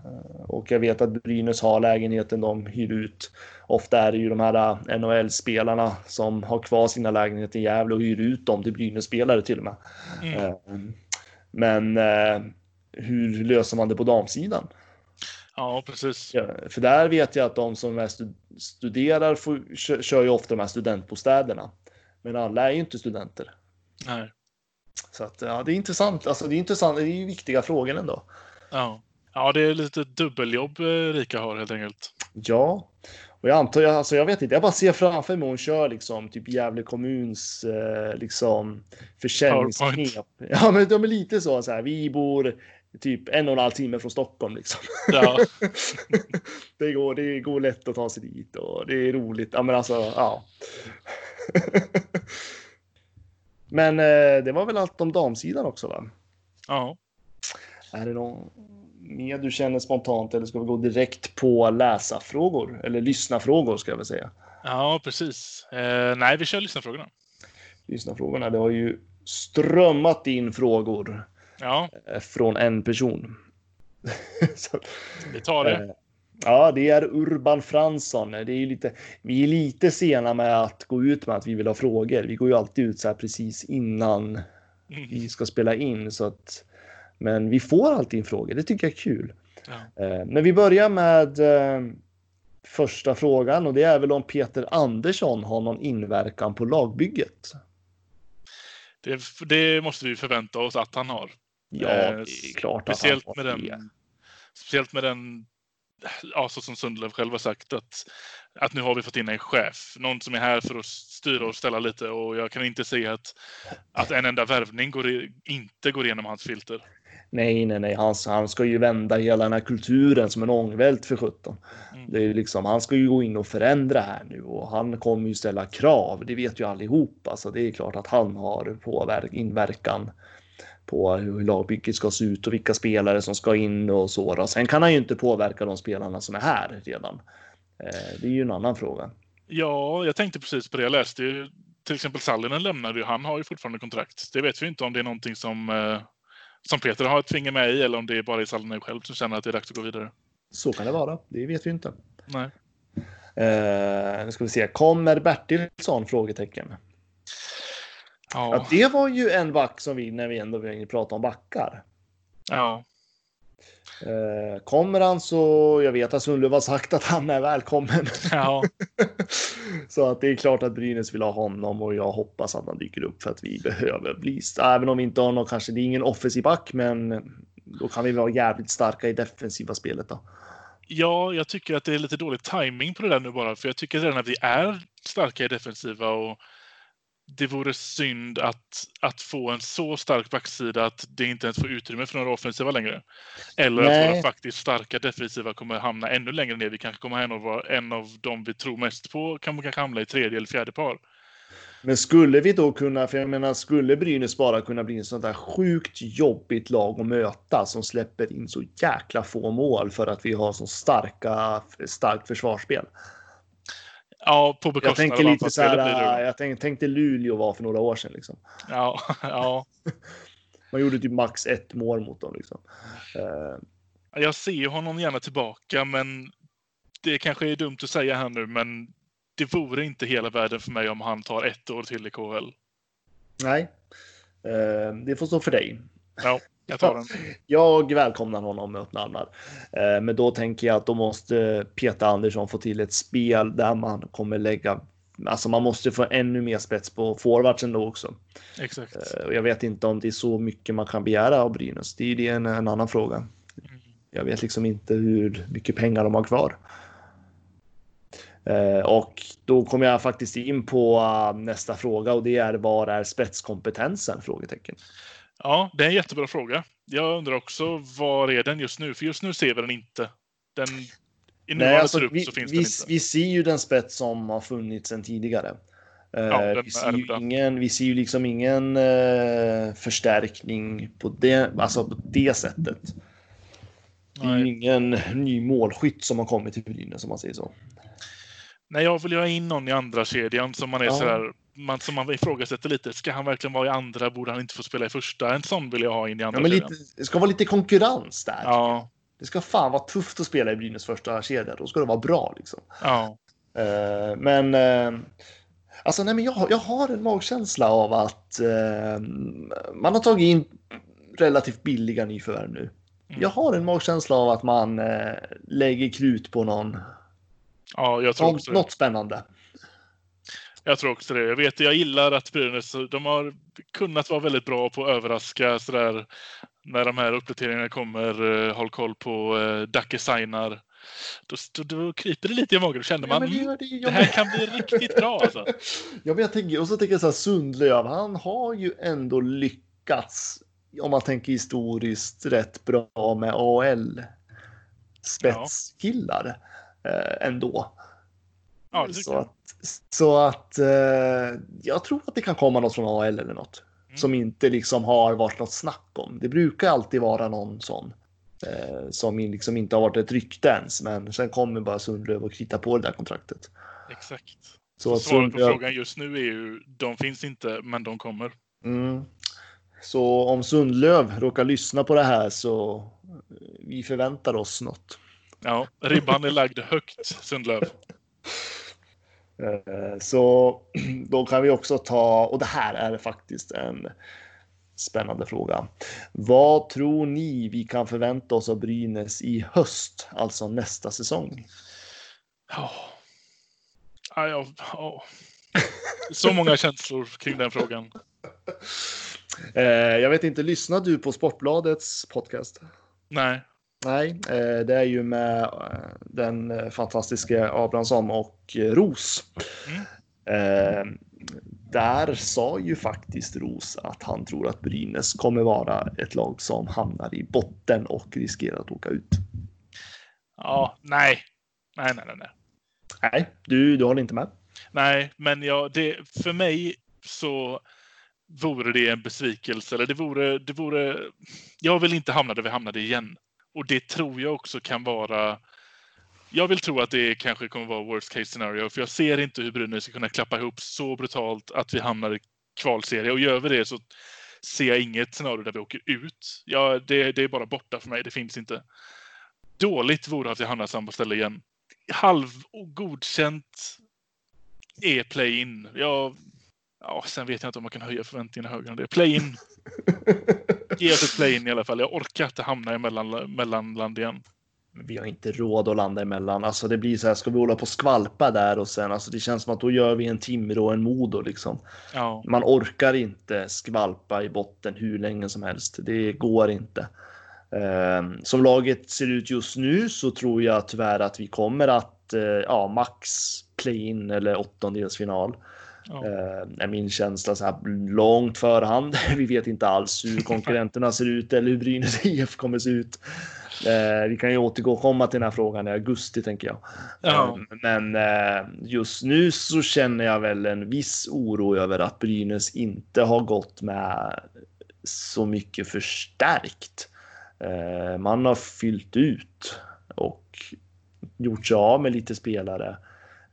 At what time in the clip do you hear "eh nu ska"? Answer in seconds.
153.36-154.44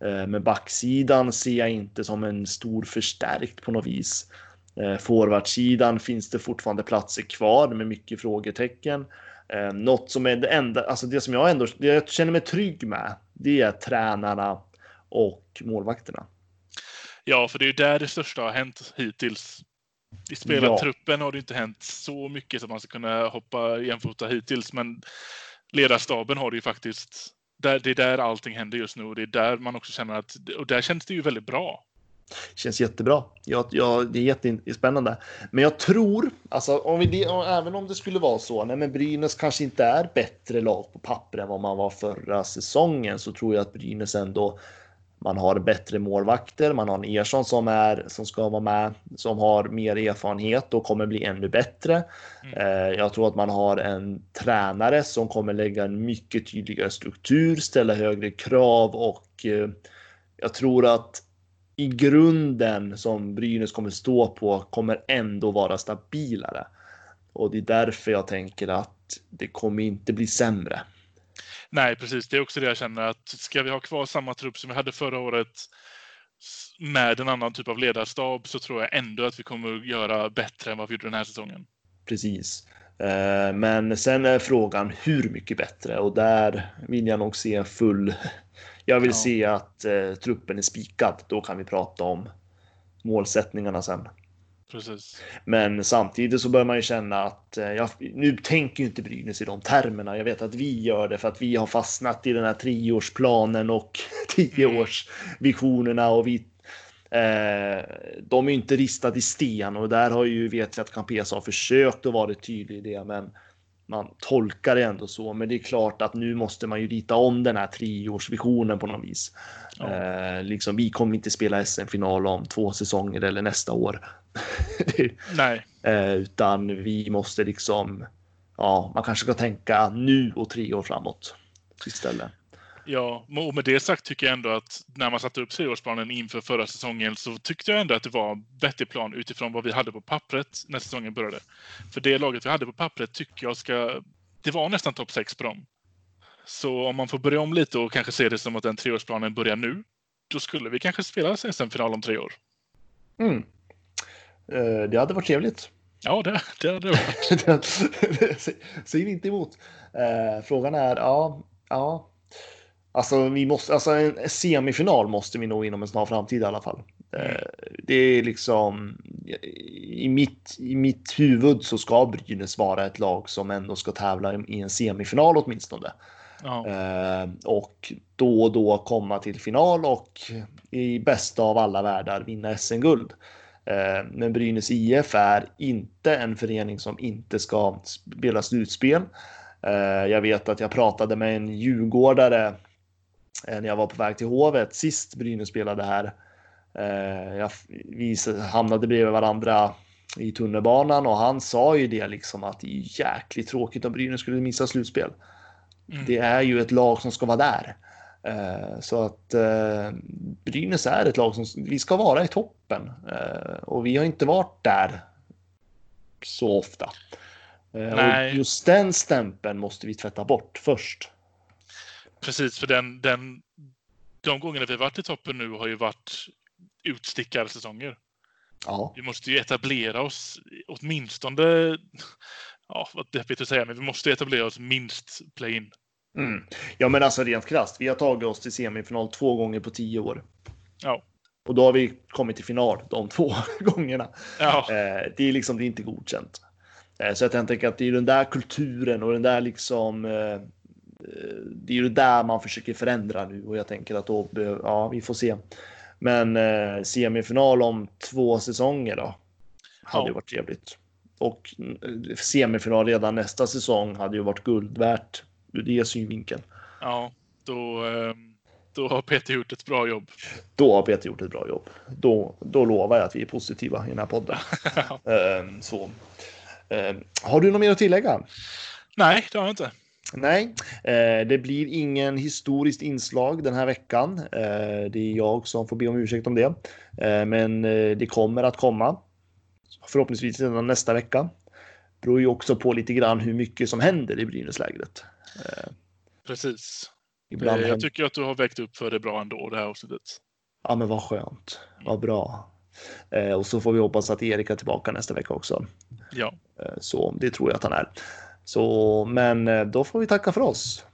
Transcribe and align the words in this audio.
Eh, 0.05 0.27
Men 0.27 0.43
backsidan 0.43 1.33
ser 1.33 1.59
jag 1.59 1.71
inte 1.71 2.05
som 2.05 2.25
en 2.25 2.47
stor 2.47 2.83
förstärkt 2.83 3.63
på 3.63 3.73
något 3.73 3.87
vis. 3.87 4.31
Eh, 4.77 4.97
Forwardsidan 4.97 6.01
finns 6.01 6.31
det 6.31 6.39
fortfarande 6.39 6.83
platser 6.83 7.23
kvar 7.23 7.69
med 7.69 7.87
mycket 7.87 8.21
frågetecken. 8.21 9.07
Eh, 9.49 9.73
Något 9.73 10.11
som 10.11 10.27
är 10.27 10.37
det 10.37 10.49
enda, 10.49 10.85
alltså 10.85 11.07
det 11.07 11.21
som 11.21 11.35
jag 11.35 11.51
ändå 11.51 11.67
det 11.79 11.87
jag 11.87 12.09
känner 12.09 12.33
mig 12.33 12.41
trygg 12.41 12.87
med, 12.87 13.17
det 13.33 13.61
är 13.61 13.73
tränarna 13.73 14.61
och 15.09 15.63
målvakterna. 15.65 16.27
ja, 17.25 17.49
för 17.49 17.59
det 17.59 17.65
är 17.65 17.67
ju 17.67 17.73
där 17.73 17.99
det 17.99 18.09
största 18.09 18.43
har 18.43 18.51
hänt 18.51 18.95
hittills. 18.97 19.61
I 20.31 20.37
spelartruppen 20.37 21.21
har 21.21 21.33
det 21.33 21.39
inte 21.39 21.55
hänt 21.55 21.83
så 21.83 22.29
mycket 22.29 22.61
som 22.61 22.71
man 22.71 22.81
ska 22.81 22.89
kunna 22.89 23.29
hoppa 23.29 23.79
jämfota 23.79 24.27
hittills, 24.27 24.73
men 24.73 25.03
ledarstaben 25.73 26.39
har 26.39 26.51
det 26.51 26.57
ju 26.57 26.61
faktiskt. 26.61 27.35
Där, 27.63 27.79
det 27.79 27.91
är 27.91 27.95
där 27.95 28.19
allting 28.19 28.57
händer 28.57 28.79
just 28.79 28.97
nu 28.97 29.05
och 29.05 29.15
det 29.15 29.23
är 29.23 29.27
där 29.27 29.57
man 29.57 29.77
också 29.77 29.93
känner 29.93 30.15
att, 30.15 30.37
och 30.59 30.67
där 30.67 30.81
känns 30.81 31.05
det 31.05 31.15
ju 31.15 31.23
väldigt 31.23 31.47
bra. 31.47 31.85
Känns 32.55 32.81
jättebra. 32.81 33.25
Jag, 33.45 33.67
jag, 33.71 34.13
det 34.13 34.19
är 34.19 34.23
jättespännande. 34.23 35.17
Men 35.51 35.65
jag 35.65 35.79
tror, 35.79 36.31
alltså 36.49 36.79
om 36.79 37.01
vi, 37.01 37.25
även 37.47 37.75
om 37.75 37.89
det 37.89 37.95
skulle 37.95 38.19
vara 38.19 38.39
så, 38.39 38.65
nej 38.65 38.77
men 38.77 38.93
Brynäs 38.93 39.35
kanske 39.35 39.65
inte 39.65 39.85
är 39.85 40.11
bättre 40.15 40.61
lag 40.61 40.93
på 40.93 40.99
papper 40.99 41.39
än 41.39 41.49
vad 41.49 41.61
man 41.61 41.77
var 41.77 41.91
förra 41.91 42.45
säsongen, 42.45 43.19
så 43.19 43.33
tror 43.33 43.55
jag 43.55 43.63
att 43.63 43.73
Brynäs 43.73 44.15
ändå 44.15 44.59
man 45.19 45.39
har 45.39 45.59
bättre 45.59 45.99
målvakter, 45.99 46.73
man 46.73 46.89
har 46.89 46.95
en 46.95 47.05
Ersson 47.05 47.45
som, 47.45 47.69
är, 47.69 48.05
som 48.07 48.27
ska 48.27 48.49
vara 48.49 48.63
med, 48.63 48.95
som 49.17 49.39
har 49.39 49.65
mer 49.69 49.97
erfarenhet 49.97 50.75
och 50.75 50.85
kommer 50.85 51.07
bli 51.07 51.25
ännu 51.25 51.49
bättre. 51.49 52.05
Eh, 52.57 52.89
Jag 52.99 53.13
tror 53.13 53.29
att 53.29 53.35
man 53.35 53.51
har 53.51 53.77
en 53.77 54.23
tränare 54.33 55.03
som 55.03 55.29
kommer 55.29 55.53
lägga 55.53 55.85
en 55.85 56.07
mycket 56.07 56.47
tydligare 56.47 56.91
struktur, 56.91 57.57
ställa 57.57 57.95
högre 57.95 58.31
krav 58.31 58.95
och 58.95 59.47
eh, 59.47 59.69
jag 60.37 60.55
tror 60.55 60.87
att 60.87 61.23
i 61.77 61.89
grunden 61.89 62.99
som 62.99 63.35
Brynäs 63.35 63.73
kommer 63.73 63.91
stå 63.91 64.27
på 64.27 64.65
kommer 64.71 65.05
ändå 65.09 65.51
vara 65.51 65.79
stabilare. 65.79 66.67
Och 67.33 67.51
det 67.51 67.59
är 67.59 67.63
därför 67.63 68.11
jag 68.11 68.27
tänker 68.27 68.69
att 68.69 69.21
det 69.31 69.49
kommer 69.49 69.83
inte 69.83 70.13
bli 70.13 70.27
sämre. 70.27 70.81
Nej, 71.71 71.97
precis. 71.97 72.29
Det 72.29 72.37
är 72.37 72.41
också 72.41 72.61
det 72.61 72.67
jag 72.67 72.77
känner 72.77 73.03
att 73.03 73.29
ska 73.29 73.63
vi 73.63 73.71
ha 73.71 73.81
kvar 73.81 74.07
samma 74.07 74.35
trupp 74.35 74.59
som 74.59 74.69
vi 74.71 74.77
hade 74.77 74.93
förra 74.93 75.19
året 75.19 75.49
med 76.81 77.21
en 77.21 77.29
annan 77.29 77.53
typ 77.53 77.69
av 77.69 77.79
ledarstab 77.79 78.47
så 78.49 78.59
tror 78.59 78.81
jag 78.83 78.95
ändå 78.97 79.25
att 79.25 79.39
vi 79.39 79.43
kommer 79.43 79.77
att 79.77 79.87
göra 79.87 80.31
bättre 80.31 80.73
än 80.73 80.79
vad 80.79 80.89
vi 80.89 80.95
gjorde 80.95 81.07
den 81.07 81.15
här 81.15 81.25
säsongen. 81.25 81.67
Precis. 82.09 82.67
Eh, 82.99 83.53
Men 83.55 83.97
sen 83.97 84.27
är 84.27 84.39
frågan 84.39 84.93
hur 85.03 85.29
mycket 85.31 85.57
bättre 85.57 85.99
och 85.99 86.15
där 86.15 86.75
vill 86.89 87.07
jag 87.07 87.19
nog 87.19 87.37
se 87.37 87.65
full. 87.65 88.15
Jag 88.85 89.01
vill 89.01 89.11
Ja. 89.11 89.17
se 89.17 89.45
att 89.45 89.85
eh, 89.85 90.15
truppen 90.15 90.59
är 90.59 90.63
spikad. 90.63 91.23
Då 91.29 91.41
kan 91.41 91.59
vi 91.59 91.65
prata 91.65 92.05
om 92.05 92.29
målsättningarna 93.05 93.83
sen. 93.83 94.09
Precis. 94.71 95.23
Men 95.45 95.85
samtidigt 95.85 96.41
så 96.41 96.49
bör 96.49 96.65
man 96.65 96.77
ju 96.77 96.83
känna 96.83 97.23
att 97.23 97.59
eh, 97.59 97.73
jag, 97.73 97.91
nu 97.99 98.37
tänker 98.37 98.83
ju 98.83 98.89
inte 98.89 99.03
Brynäs 99.03 99.43
i 99.43 99.45
de 99.45 99.61
termerna. 99.61 100.17
Jag 100.17 100.25
vet 100.25 100.43
att 100.43 100.55
vi 100.55 100.81
gör 100.81 101.09
det 101.09 101.19
för 101.19 101.29
att 101.29 101.43
vi 101.43 101.57
har 101.57 101.67
fastnat 101.67 102.27
i 102.27 102.33
den 102.33 102.45
här 102.45 102.55
treårsplanen 102.55 103.71
och 103.71 103.99
tioårsvisionerna 104.37 106.09
och 106.09 106.27
vi 106.27 106.35
eh, 107.11 107.85
de 108.23 108.47
är 108.47 108.51
ju 108.51 108.55
inte 108.55 108.77
ristade 108.77 109.19
i 109.19 109.23
sten 109.23 109.77
och 109.77 109.89
där 109.89 110.11
har 110.11 110.25
ju 110.25 110.49
vet 110.49 110.79
vi 110.79 110.83
att 110.83 110.93
Campesa 110.93 111.37
har 111.37 111.41
försökt 111.41 112.07
att 112.07 112.13
vara 112.13 112.35
tydlig 112.35 112.77
i 112.77 112.81
det, 112.81 113.05
men 113.05 113.31
man 113.89 114.15
tolkar 114.19 114.77
det 114.77 114.85
ändå 114.85 115.07
så. 115.07 115.33
Men 115.33 115.49
det 115.49 115.55
är 115.55 115.59
klart 115.59 116.03
att 116.03 116.15
nu 116.15 116.35
måste 116.35 116.67
man 116.67 116.81
ju 116.81 116.89
rita 116.89 117.15
om 117.15 117.43
den 117.43 117.57
här 117.57 117.67
treårsvisionen 117.67 118.79
på 118.79 118.87
något 118.87 119.05
vis. 119.05 119.33
Ja. 119.79 119.95
Eh, 119.95 120.43
liksom, 120.43 120.77
vi 120.77 120.91
kommer 120.91 121.15
inte 121.15 121.31
spela 121.31 121.65
SM-final 121.65 122.27
om 122.27 122.45
två 122.45 122.73
säsonger 122.73 123.25
eller 123.25 123.43
nästa 123.43 123.73
år. 123.73 124.07
Nej, 125.37 125.67
eh, 125.83 126.13
utan 126.13 126.67
vi 126.67 127.11
måste 127.11 127.45
liksom, 127.45 128.05
ja, 128.57 128.93
man 128.95 129.05
kanske 129.05 129.25
ska 129.25 129.35
tänka 129.35 129.89
nu 129.89 130.33
och 130.37 130.51
tre 130.51 130.75
år 130.75 130.83
framåt 130.83 131.35
istället. 131.87 132.31
Ja, 132.89 133.27
och 133.37 133.55
med 133.55 133.65
det 133.65 133.81
sagt 133.81 134.05
tycker 134.05 134.27
jag 134.27 134.33
ändå 134.33 134.51
att 134.51 134.85
när 134.95 135.11
man 135.11 135.21
satte 135.21 135.41
upp 135.41 135.51
treårsplanen 135.51 136.11
inför 136.11 136.41
förra 136.41 136.67
säsongen 136.67 137.17
så 137.17 137.39
tyckte 137.39 137.71
jag 137.71 137.81
ändå 137.81 137.95
att 137.95 138.03
det 138.03 138.11
var 138.11 138.33
en 138.33 138.47
vettig 138.61 138.89
plan 138.89 139.15
utifrån 139.15 139.53
vad 139.53 139.65
vi 139.65 139.73
hade 139.73 139.93
på 139.93 140.01
pappret 140.01 140.65
när 140.69 140.79
säsongen 140.79 141.15
började. 141.15 141.41
För 141.93 142.01
det 142.01 142.19
laget 142.19 142.47
vi 142.47 142.51
hade 142.51 142.67
på 142.67 142.73
pappret 142.73 143.13
tycker 143.13 143.47
jag 143.47 143.57
ska... 143.57 144.03
Det 144.43 144.51
var 144.51 144.69
nästan 144.69 144.95
topp 144.95 145.11
6 145.11 145.35
på 145.35 145.45
dem. 145.45 145.67
Så 146.45 146.87
om 146.87 146.97
man 146.97 147.09
får 147.09 147.19
börja 147.19 147.41
om 147.41 147.53
lite 147.53 147.79
och 147.79 147.93
kanske 147.93 148.13
se 148.13 148.29
det 148.29 148.39
som 148.39 148.57
att 148.57 148.63
den 148.63 148.77
treårsplanen 148.77 149.35
börjar 149.35 149.57
nu, 149.57 149.85
då 150.29 150.41
skulle 150.41 150.71
vi 150.71 150.79
kanske 150.79 151.05
spela 151.05 151.37
SM-final 151.37 151.95
om 151.95 152.03
tre 152.03 152.19
år. 152.19 152.33
Mm. 153.19 153.45
Eh, 154.53 154.91
det 154.91 154.99
hade 154.99 155.15
varit 155.15 155.27
trevligt. 155.27 155.71
Ja, 156.01 156.23
det, 156.23 156.43
det 156.61 156.69
hade 156.69 156.89
det 156.89 156.99
varit. 157.47 157.65
Säger 158.85 159.05
vi 159.05 159.11
inte 159.11 159.29
emot. 159.29 159.59
Eh, 159.95 160.45
frågan 160.45 160.75
är, 160.75 160.97
ja, 160.97 161.43
ja. 161.69 162.09
Alltså, 162.99 163.29
vi 163.29 163.47
måste, 163.47 163.75
alltså 163.75 163.91
en 163.91 164.29
semifinal 164.29 165.09
måste 165.09 165.39
vi 165.39 165.47
nå 165.47 165.65
inom 165.65 165.83
en 165.83 165.89
snar 165.89 166.07
framtid 166.07 166.43
i 166.43 166.45
alla 166.45 166.61
fall. 166.61 166.83
Eh, 167.17 167.71
det 167.83 167.95
är 167.95 168.23
liksom, 168.23 168.99
i 169.83 170.09
mitt, 170.09 170.57
i 170.59 170.77
mitt 170.77 171.19
huvud 171.19 171.65
så 171.65 171.79
ska 171.79 172.07
Brynäs 172.07 172.59
vara 172.59 172.87
ett 172.87 172.99
lag 172.99 173.31
som 173.31 173.51
ändå 173.51 173.77
ska 173.77 173.93
tävla 173.93 174.35
i 174.49 174.61
en 174.61 174.71
semifinal 174.71 175.37
åtminstone. 175.37 175.93
Ja. 176.43 176.67
Eh, 176.67 177.29
och 177.45 177.93
då 178.17 178.43
och 178.43 178.53
då 178.53 178.79
komma 178.79 179.19
till 179.19 179.41
final 179.41 179.85
och 179.85 180.21
i 180.71 180.99
bästa 180.99 181.43
av 181.43 181.59
alla 181.59 181.83
världar 181.83 182.25
vinna 182.27 182.57
SM-guld. 182.57 183.13
Eh, 183.65 184.07
men 184.13 184.33
Brynäs 184.33 184.71
IF 184.71 185.15
är 185.15 185.49
inte 185.59 186.17
en 186.17 186.37
förening 186.37 186.79
som 186.79 186.99
inte 186.99 187.39
ska 187.39 187.81
spela 187.85 188.43
slutspel. 188.43 189.03
Jag 190.09 190.21
vet 190.21 190.49
att 190.49 190.61
jag 190.61 190.71
pratade 190.71 191.17
med 191.17 191.37
en 191.37 191.49
djurgårdare 191.49 192.55
när 193.47 193.67
jag 193.67 193.77
var 193.77 193.87
på 193.87 193.97
väg 193.97 194.17
till 194.17 194.27
Hovet 194.27 194.75
sist 194.75 195.15
Brynäs 195.15 195.49
spelade 195.49 195.85
här. 195.85 196.13
Jag, 197.39 197.51
vi 197.85 198.17
hamnade 198.53 198.87
bredvid 198.87 199.13
varandra 199.13 199.75
i 200.17 200.33
tunnelbanan 200.33 201.07
och 201.07 201.17
han 201.17 201.41
sa 201.41 201.77
ju 201.77 201.87
det 201.87 202.09
liksom 202.09 202.45
att 202.45 202.61
det 202.61 202.67
är 202.67 203.01
jäkligt 203.01 203.49
tråkigt 203.49 203.85
om 203.85 203.93
Brynäs 203.93 204.21
skulle 204.21 204.41
missa 204.41 204.67
slutspel. 204.67 205.11
Mm. 205.93 206.05
Det 206.07 206.19
är 206.19 206.43
ju 206.43 206.61
ett 206.61 206.71
lag 206.71 207.01
som 207.01 207.13
ska 207.13 207.27
vara 207.27 207.37
där. 207.37 207.77
Eh, 208.23 208.81
så 208.81 209.03
att 209.03 209.35
eh, 209.35 209.91
Brynäs 210.45 210.87
är 210.87 211.07
ett 211.07 211.17
lag 211.17 211.35
som 211.35 211.65
vi 211.65 211.79
ska 211.79 211.97
vara 211.97 212.25
i 212.25 212.29
toppen 212.29 212.93
eh, 213.13 213.63
och 213.63 213.87
vi 213.87 213.97
har 213.97 214.05
inte 214.05 214.27
varit 214.27 214.65
där 214.65 215.01
så 216.23 216.59
ofta. 216.59 216.91
Nej. 217.71 218.31
Och 218.31 218.37
just 218.37 218.67
den 218.67 218.93
stämpeln 218.93 219.59
måste 219.59 219.87
vi 219.87 219.95
tvätta 219.95 220.25
bort 220.25 220.61
först. 220.65 221.11
Precis, 222.21 222.59
för 222.59 222.67
den, 222.67 223.01
den, 223.01 223.43
de 224.21 224.41
gångerna 224.41 224.67
vi 224.67 224.77
varit 224.77 224.99
i 224.99 225.03
toppen 225.03 225.39
nu 225.39 225.51
har 225.51 225.67
ju 225.67 225.75
varit 225.75 226.27
utstickarsäsonger. 226.85 227.99
Ja. 228.67 228.93
Vi 228.97 229.03
måste 229.03 229.31
ju 229.31 229.39
etablera 229.39 230.03
oss 230.03 230.41
åtminstone, 230.69 231.43
ja 232.69 232.89
vad 232.95 233.07
deppigt 233.13 233.41
att 233.41 233.49
säga, 233.49 233.65
men 233.65 233.77
vi 233.77 233.83
måste 233.83 234.13
etablera 234.13 234.47
oss 234.47 234.59
minst 234.59 235.21
play-in. 235.35 235.71
Mm. 236.19 236.45
Ja, 236.79 236.89
men 236.89 237.03
alltså 237.03 237.25
rent 237.25 237.47
krasst. 237.47 237.77
Vi 237.81 237.89
har 237.89 237.95
tagit 237.95 238.25
oss 238.25 238.41
till 238.41 238.53
semifinal 238.53 239.11
två 239.11 239.37
gånger 239.37 239.61
på 239.61 239.71
tio 239.71 239.99
år. 239.99 240.25
Ja. 240.83 241.03
Och 241.49 241.55
då 241.55 241.65
har 241.65 241.73
vi 241.73 241.93
kommit 242.09 242.37
till 242.37 242.45
final 242.45 242.83
de 242.91 243.09
två 243.09 243.35
gångerna. 243.61 244.09
Ja. 244.41 244.67
Eh, 244.71 245.13
det 245.17 245.29
är 245.29 245.33
liksom 245.33 245.57
det 245.57 245.65
är 245.65 245.67
inte 245.67 245.83
godkänt. 245.83 246.41
Eh, 246.99 247.15
så 247.15 247.25
jag 247.25 247.33
tänker 247.49 247.69
att 247.69 247.79
det 247.79 247.89
är 247.89 247.93
den 247.93 248.07
där 248.07 248.25
kulturen 248.25 249.03
och 249.03 249.13
den 249.13 249.23
där 249.23 249.41
liksom. 249.41 250.05
Eh, 250.05 250.41
det 251.47 251.73
är 251.73 251.77
ju 251.77 251.89
där 251.89 252.25
man 252.25 252.41
försöker 252.41 252.75
förändra 252.75 253.27
nu 253.27 253.45
och 253.45 253.57
jag 253.57 253.67
tänker 253.67 253.95
att 253.95 254.07
då, 254.07 254.29
ja, 254.63 254.89
vi 254.89 255.01
får 255.01 255.15
se. 255.15 255.37
Men 255.99 256.37
eh, 256.37 256.83
semifinal 256.83 257.63
om 257.63 257.89
två 258.11 258.39
säsonger 258.39 258.97
då. 258.97 259.15
Hade 259.83 260.09
ja. 260.09 260.15
varit 260.15 260.29
trevligt. 260.29 260.79
Och 261.19 261.55
semifinal 262.17 262.87
redan 262.87 263.15
nästa 263.15 263.47
säsong 263.47 263.97
hade 263.97 264.17
ju 264.17 264.23
varit 264.23 264.45
guld 264.45 264.79
värt 264.79 265.23
ur 265.53 265.63
det 265.63 265.89
synvinkeln. 265.89 266.43
Ja, 266.81 267.13
då, 267.45 267.85
ehm, 267.85 268.35
då 268.73 268.89
har 268.89 269.03
Peter 269.03 269.35
gjort 269.35 269.53
ett 269.53 269.65
bra 269.65 269.89
jobb. 269.89 270.11
Då 270.57 270.75
har 270.75 270.83
Peter 270.83 271.07
gjort 271.07 271.23
ett 271.23 271.31
bra 271.31 271.49
jobb. 271.49 271.71
Då, 271.87 272.35
då 272.41 272.65
lovar 272.65 272.97
jag 272.97 273.07
att 273.07 273.17
vi 273.17 273.23
är 273.23 273.27
positiva 273.27 273.87
i 273.87 273.89
den 273.89 273.99
här 273.99 274.07
podden. 274.07 274.37
Ehm, 275.05 275.63
så. 275.63 275.91
Ehm, 276.69 277.05
har 277.23 277.41
du 277.41 277.51
något 277.51 277.61
mer 277.61 277.71
att 277.71 277.79
tillägga? 277.79 278.21
Nej, 278.97 279.27
det 279.33 279.39
har 279.39 279.45
jag 279.45 279.53
inte. 279.53 279.71
Nej, 280.13 280.55
eh, 280.85 281.27
det 281.27 281.43
blir 281.43 281.67
ingen 281.67 282.17
historiskt 282.17 282.83
inslag 282.83 283.45
den 283.45 283.55
här 283.55 283.67
veckan. 283.67 284.19
Eh, 284.19 284.91
det 284.91 284.99
är 284.99 285.13
jag 285.17 285.47
som 285.47 285.69
får 285.69 285.77
be 285.77 285.89
om 285.89 285.97
ursäkt 285.97 286.27
om 286.27 286.35
det. 286.35 286.55
Eh, 286.99 287.25
men 287.25 287.63
det 287.99 288.07
kommer 288.11 288.43
att 288.43 288.57
komma. 288.57 289.01
Förhoppningsvis 289.87 290.41
redan 290.41 290.67
nästa 290.67 290.95
vecka. 290.95 291.23
Det 292.01 292.07
beror 292.07 292.21
ju 292.21 292.27
också 292.27 292.57
på 292.57 292.73
lite 292.73 292.95
grann 292.95 293.21
hur 293.21 293.35
mycket 293.35 293.69
som 293.69 293.81
händer 293.81 294.21
i 294.21 294.27
Brynäslägret. 294.27 295.05
Precis. 296.27 296.91
Ibland 297.31 297.63
jag 297.63 297.81
tycker 297.81 298.05
att 298.05 298.15
du 298.15 298.23
har 298.23 298.35
väckt 298.35 298.59
upp 298.59 298.77
för 298.77 298.91
det 298.91 299.01
bra 299.01 299.21
ändå 299.21 299.51
det 299.51 299.57
här 299.57 299.65
avsnittet. 299.65 300.03
Ja, 300.63 300.75
men 300.75 300.89
vad 300.89 301.03
skönt. 301.03 301.61
Vad 301.85 302.01
bra. 302.01 302.51
och 303.37 303.47
så 303.47 303.61
får 303.61 303.73
vi 303.73 303.79
hoppas 303.79 304.11
att 304.11 304.23
Erik 304.23 304.51
är 304.51 304.57
tillbaka 304.57 304.93
nästa 304.93 305.15
vecka 305.15 305.35
också. 305.35 305.67
Ja. 306.13 306.35
så 306.81 307.15
det 307.21 307.31
tror 307.31 307.51
jag 307.51 307.57
att 307.57 307.63
han 307.63 307.73
är. 307.73 307.89
Så, 308.49 309.05
men 309.05 309.49
eh, 309.49 309.65
då 309.65 309.85
får 309.85 310.01
vi 310.01 310.07
tacka 310.07 310.33
för 310.33 310.41
oss. 310.41 310.85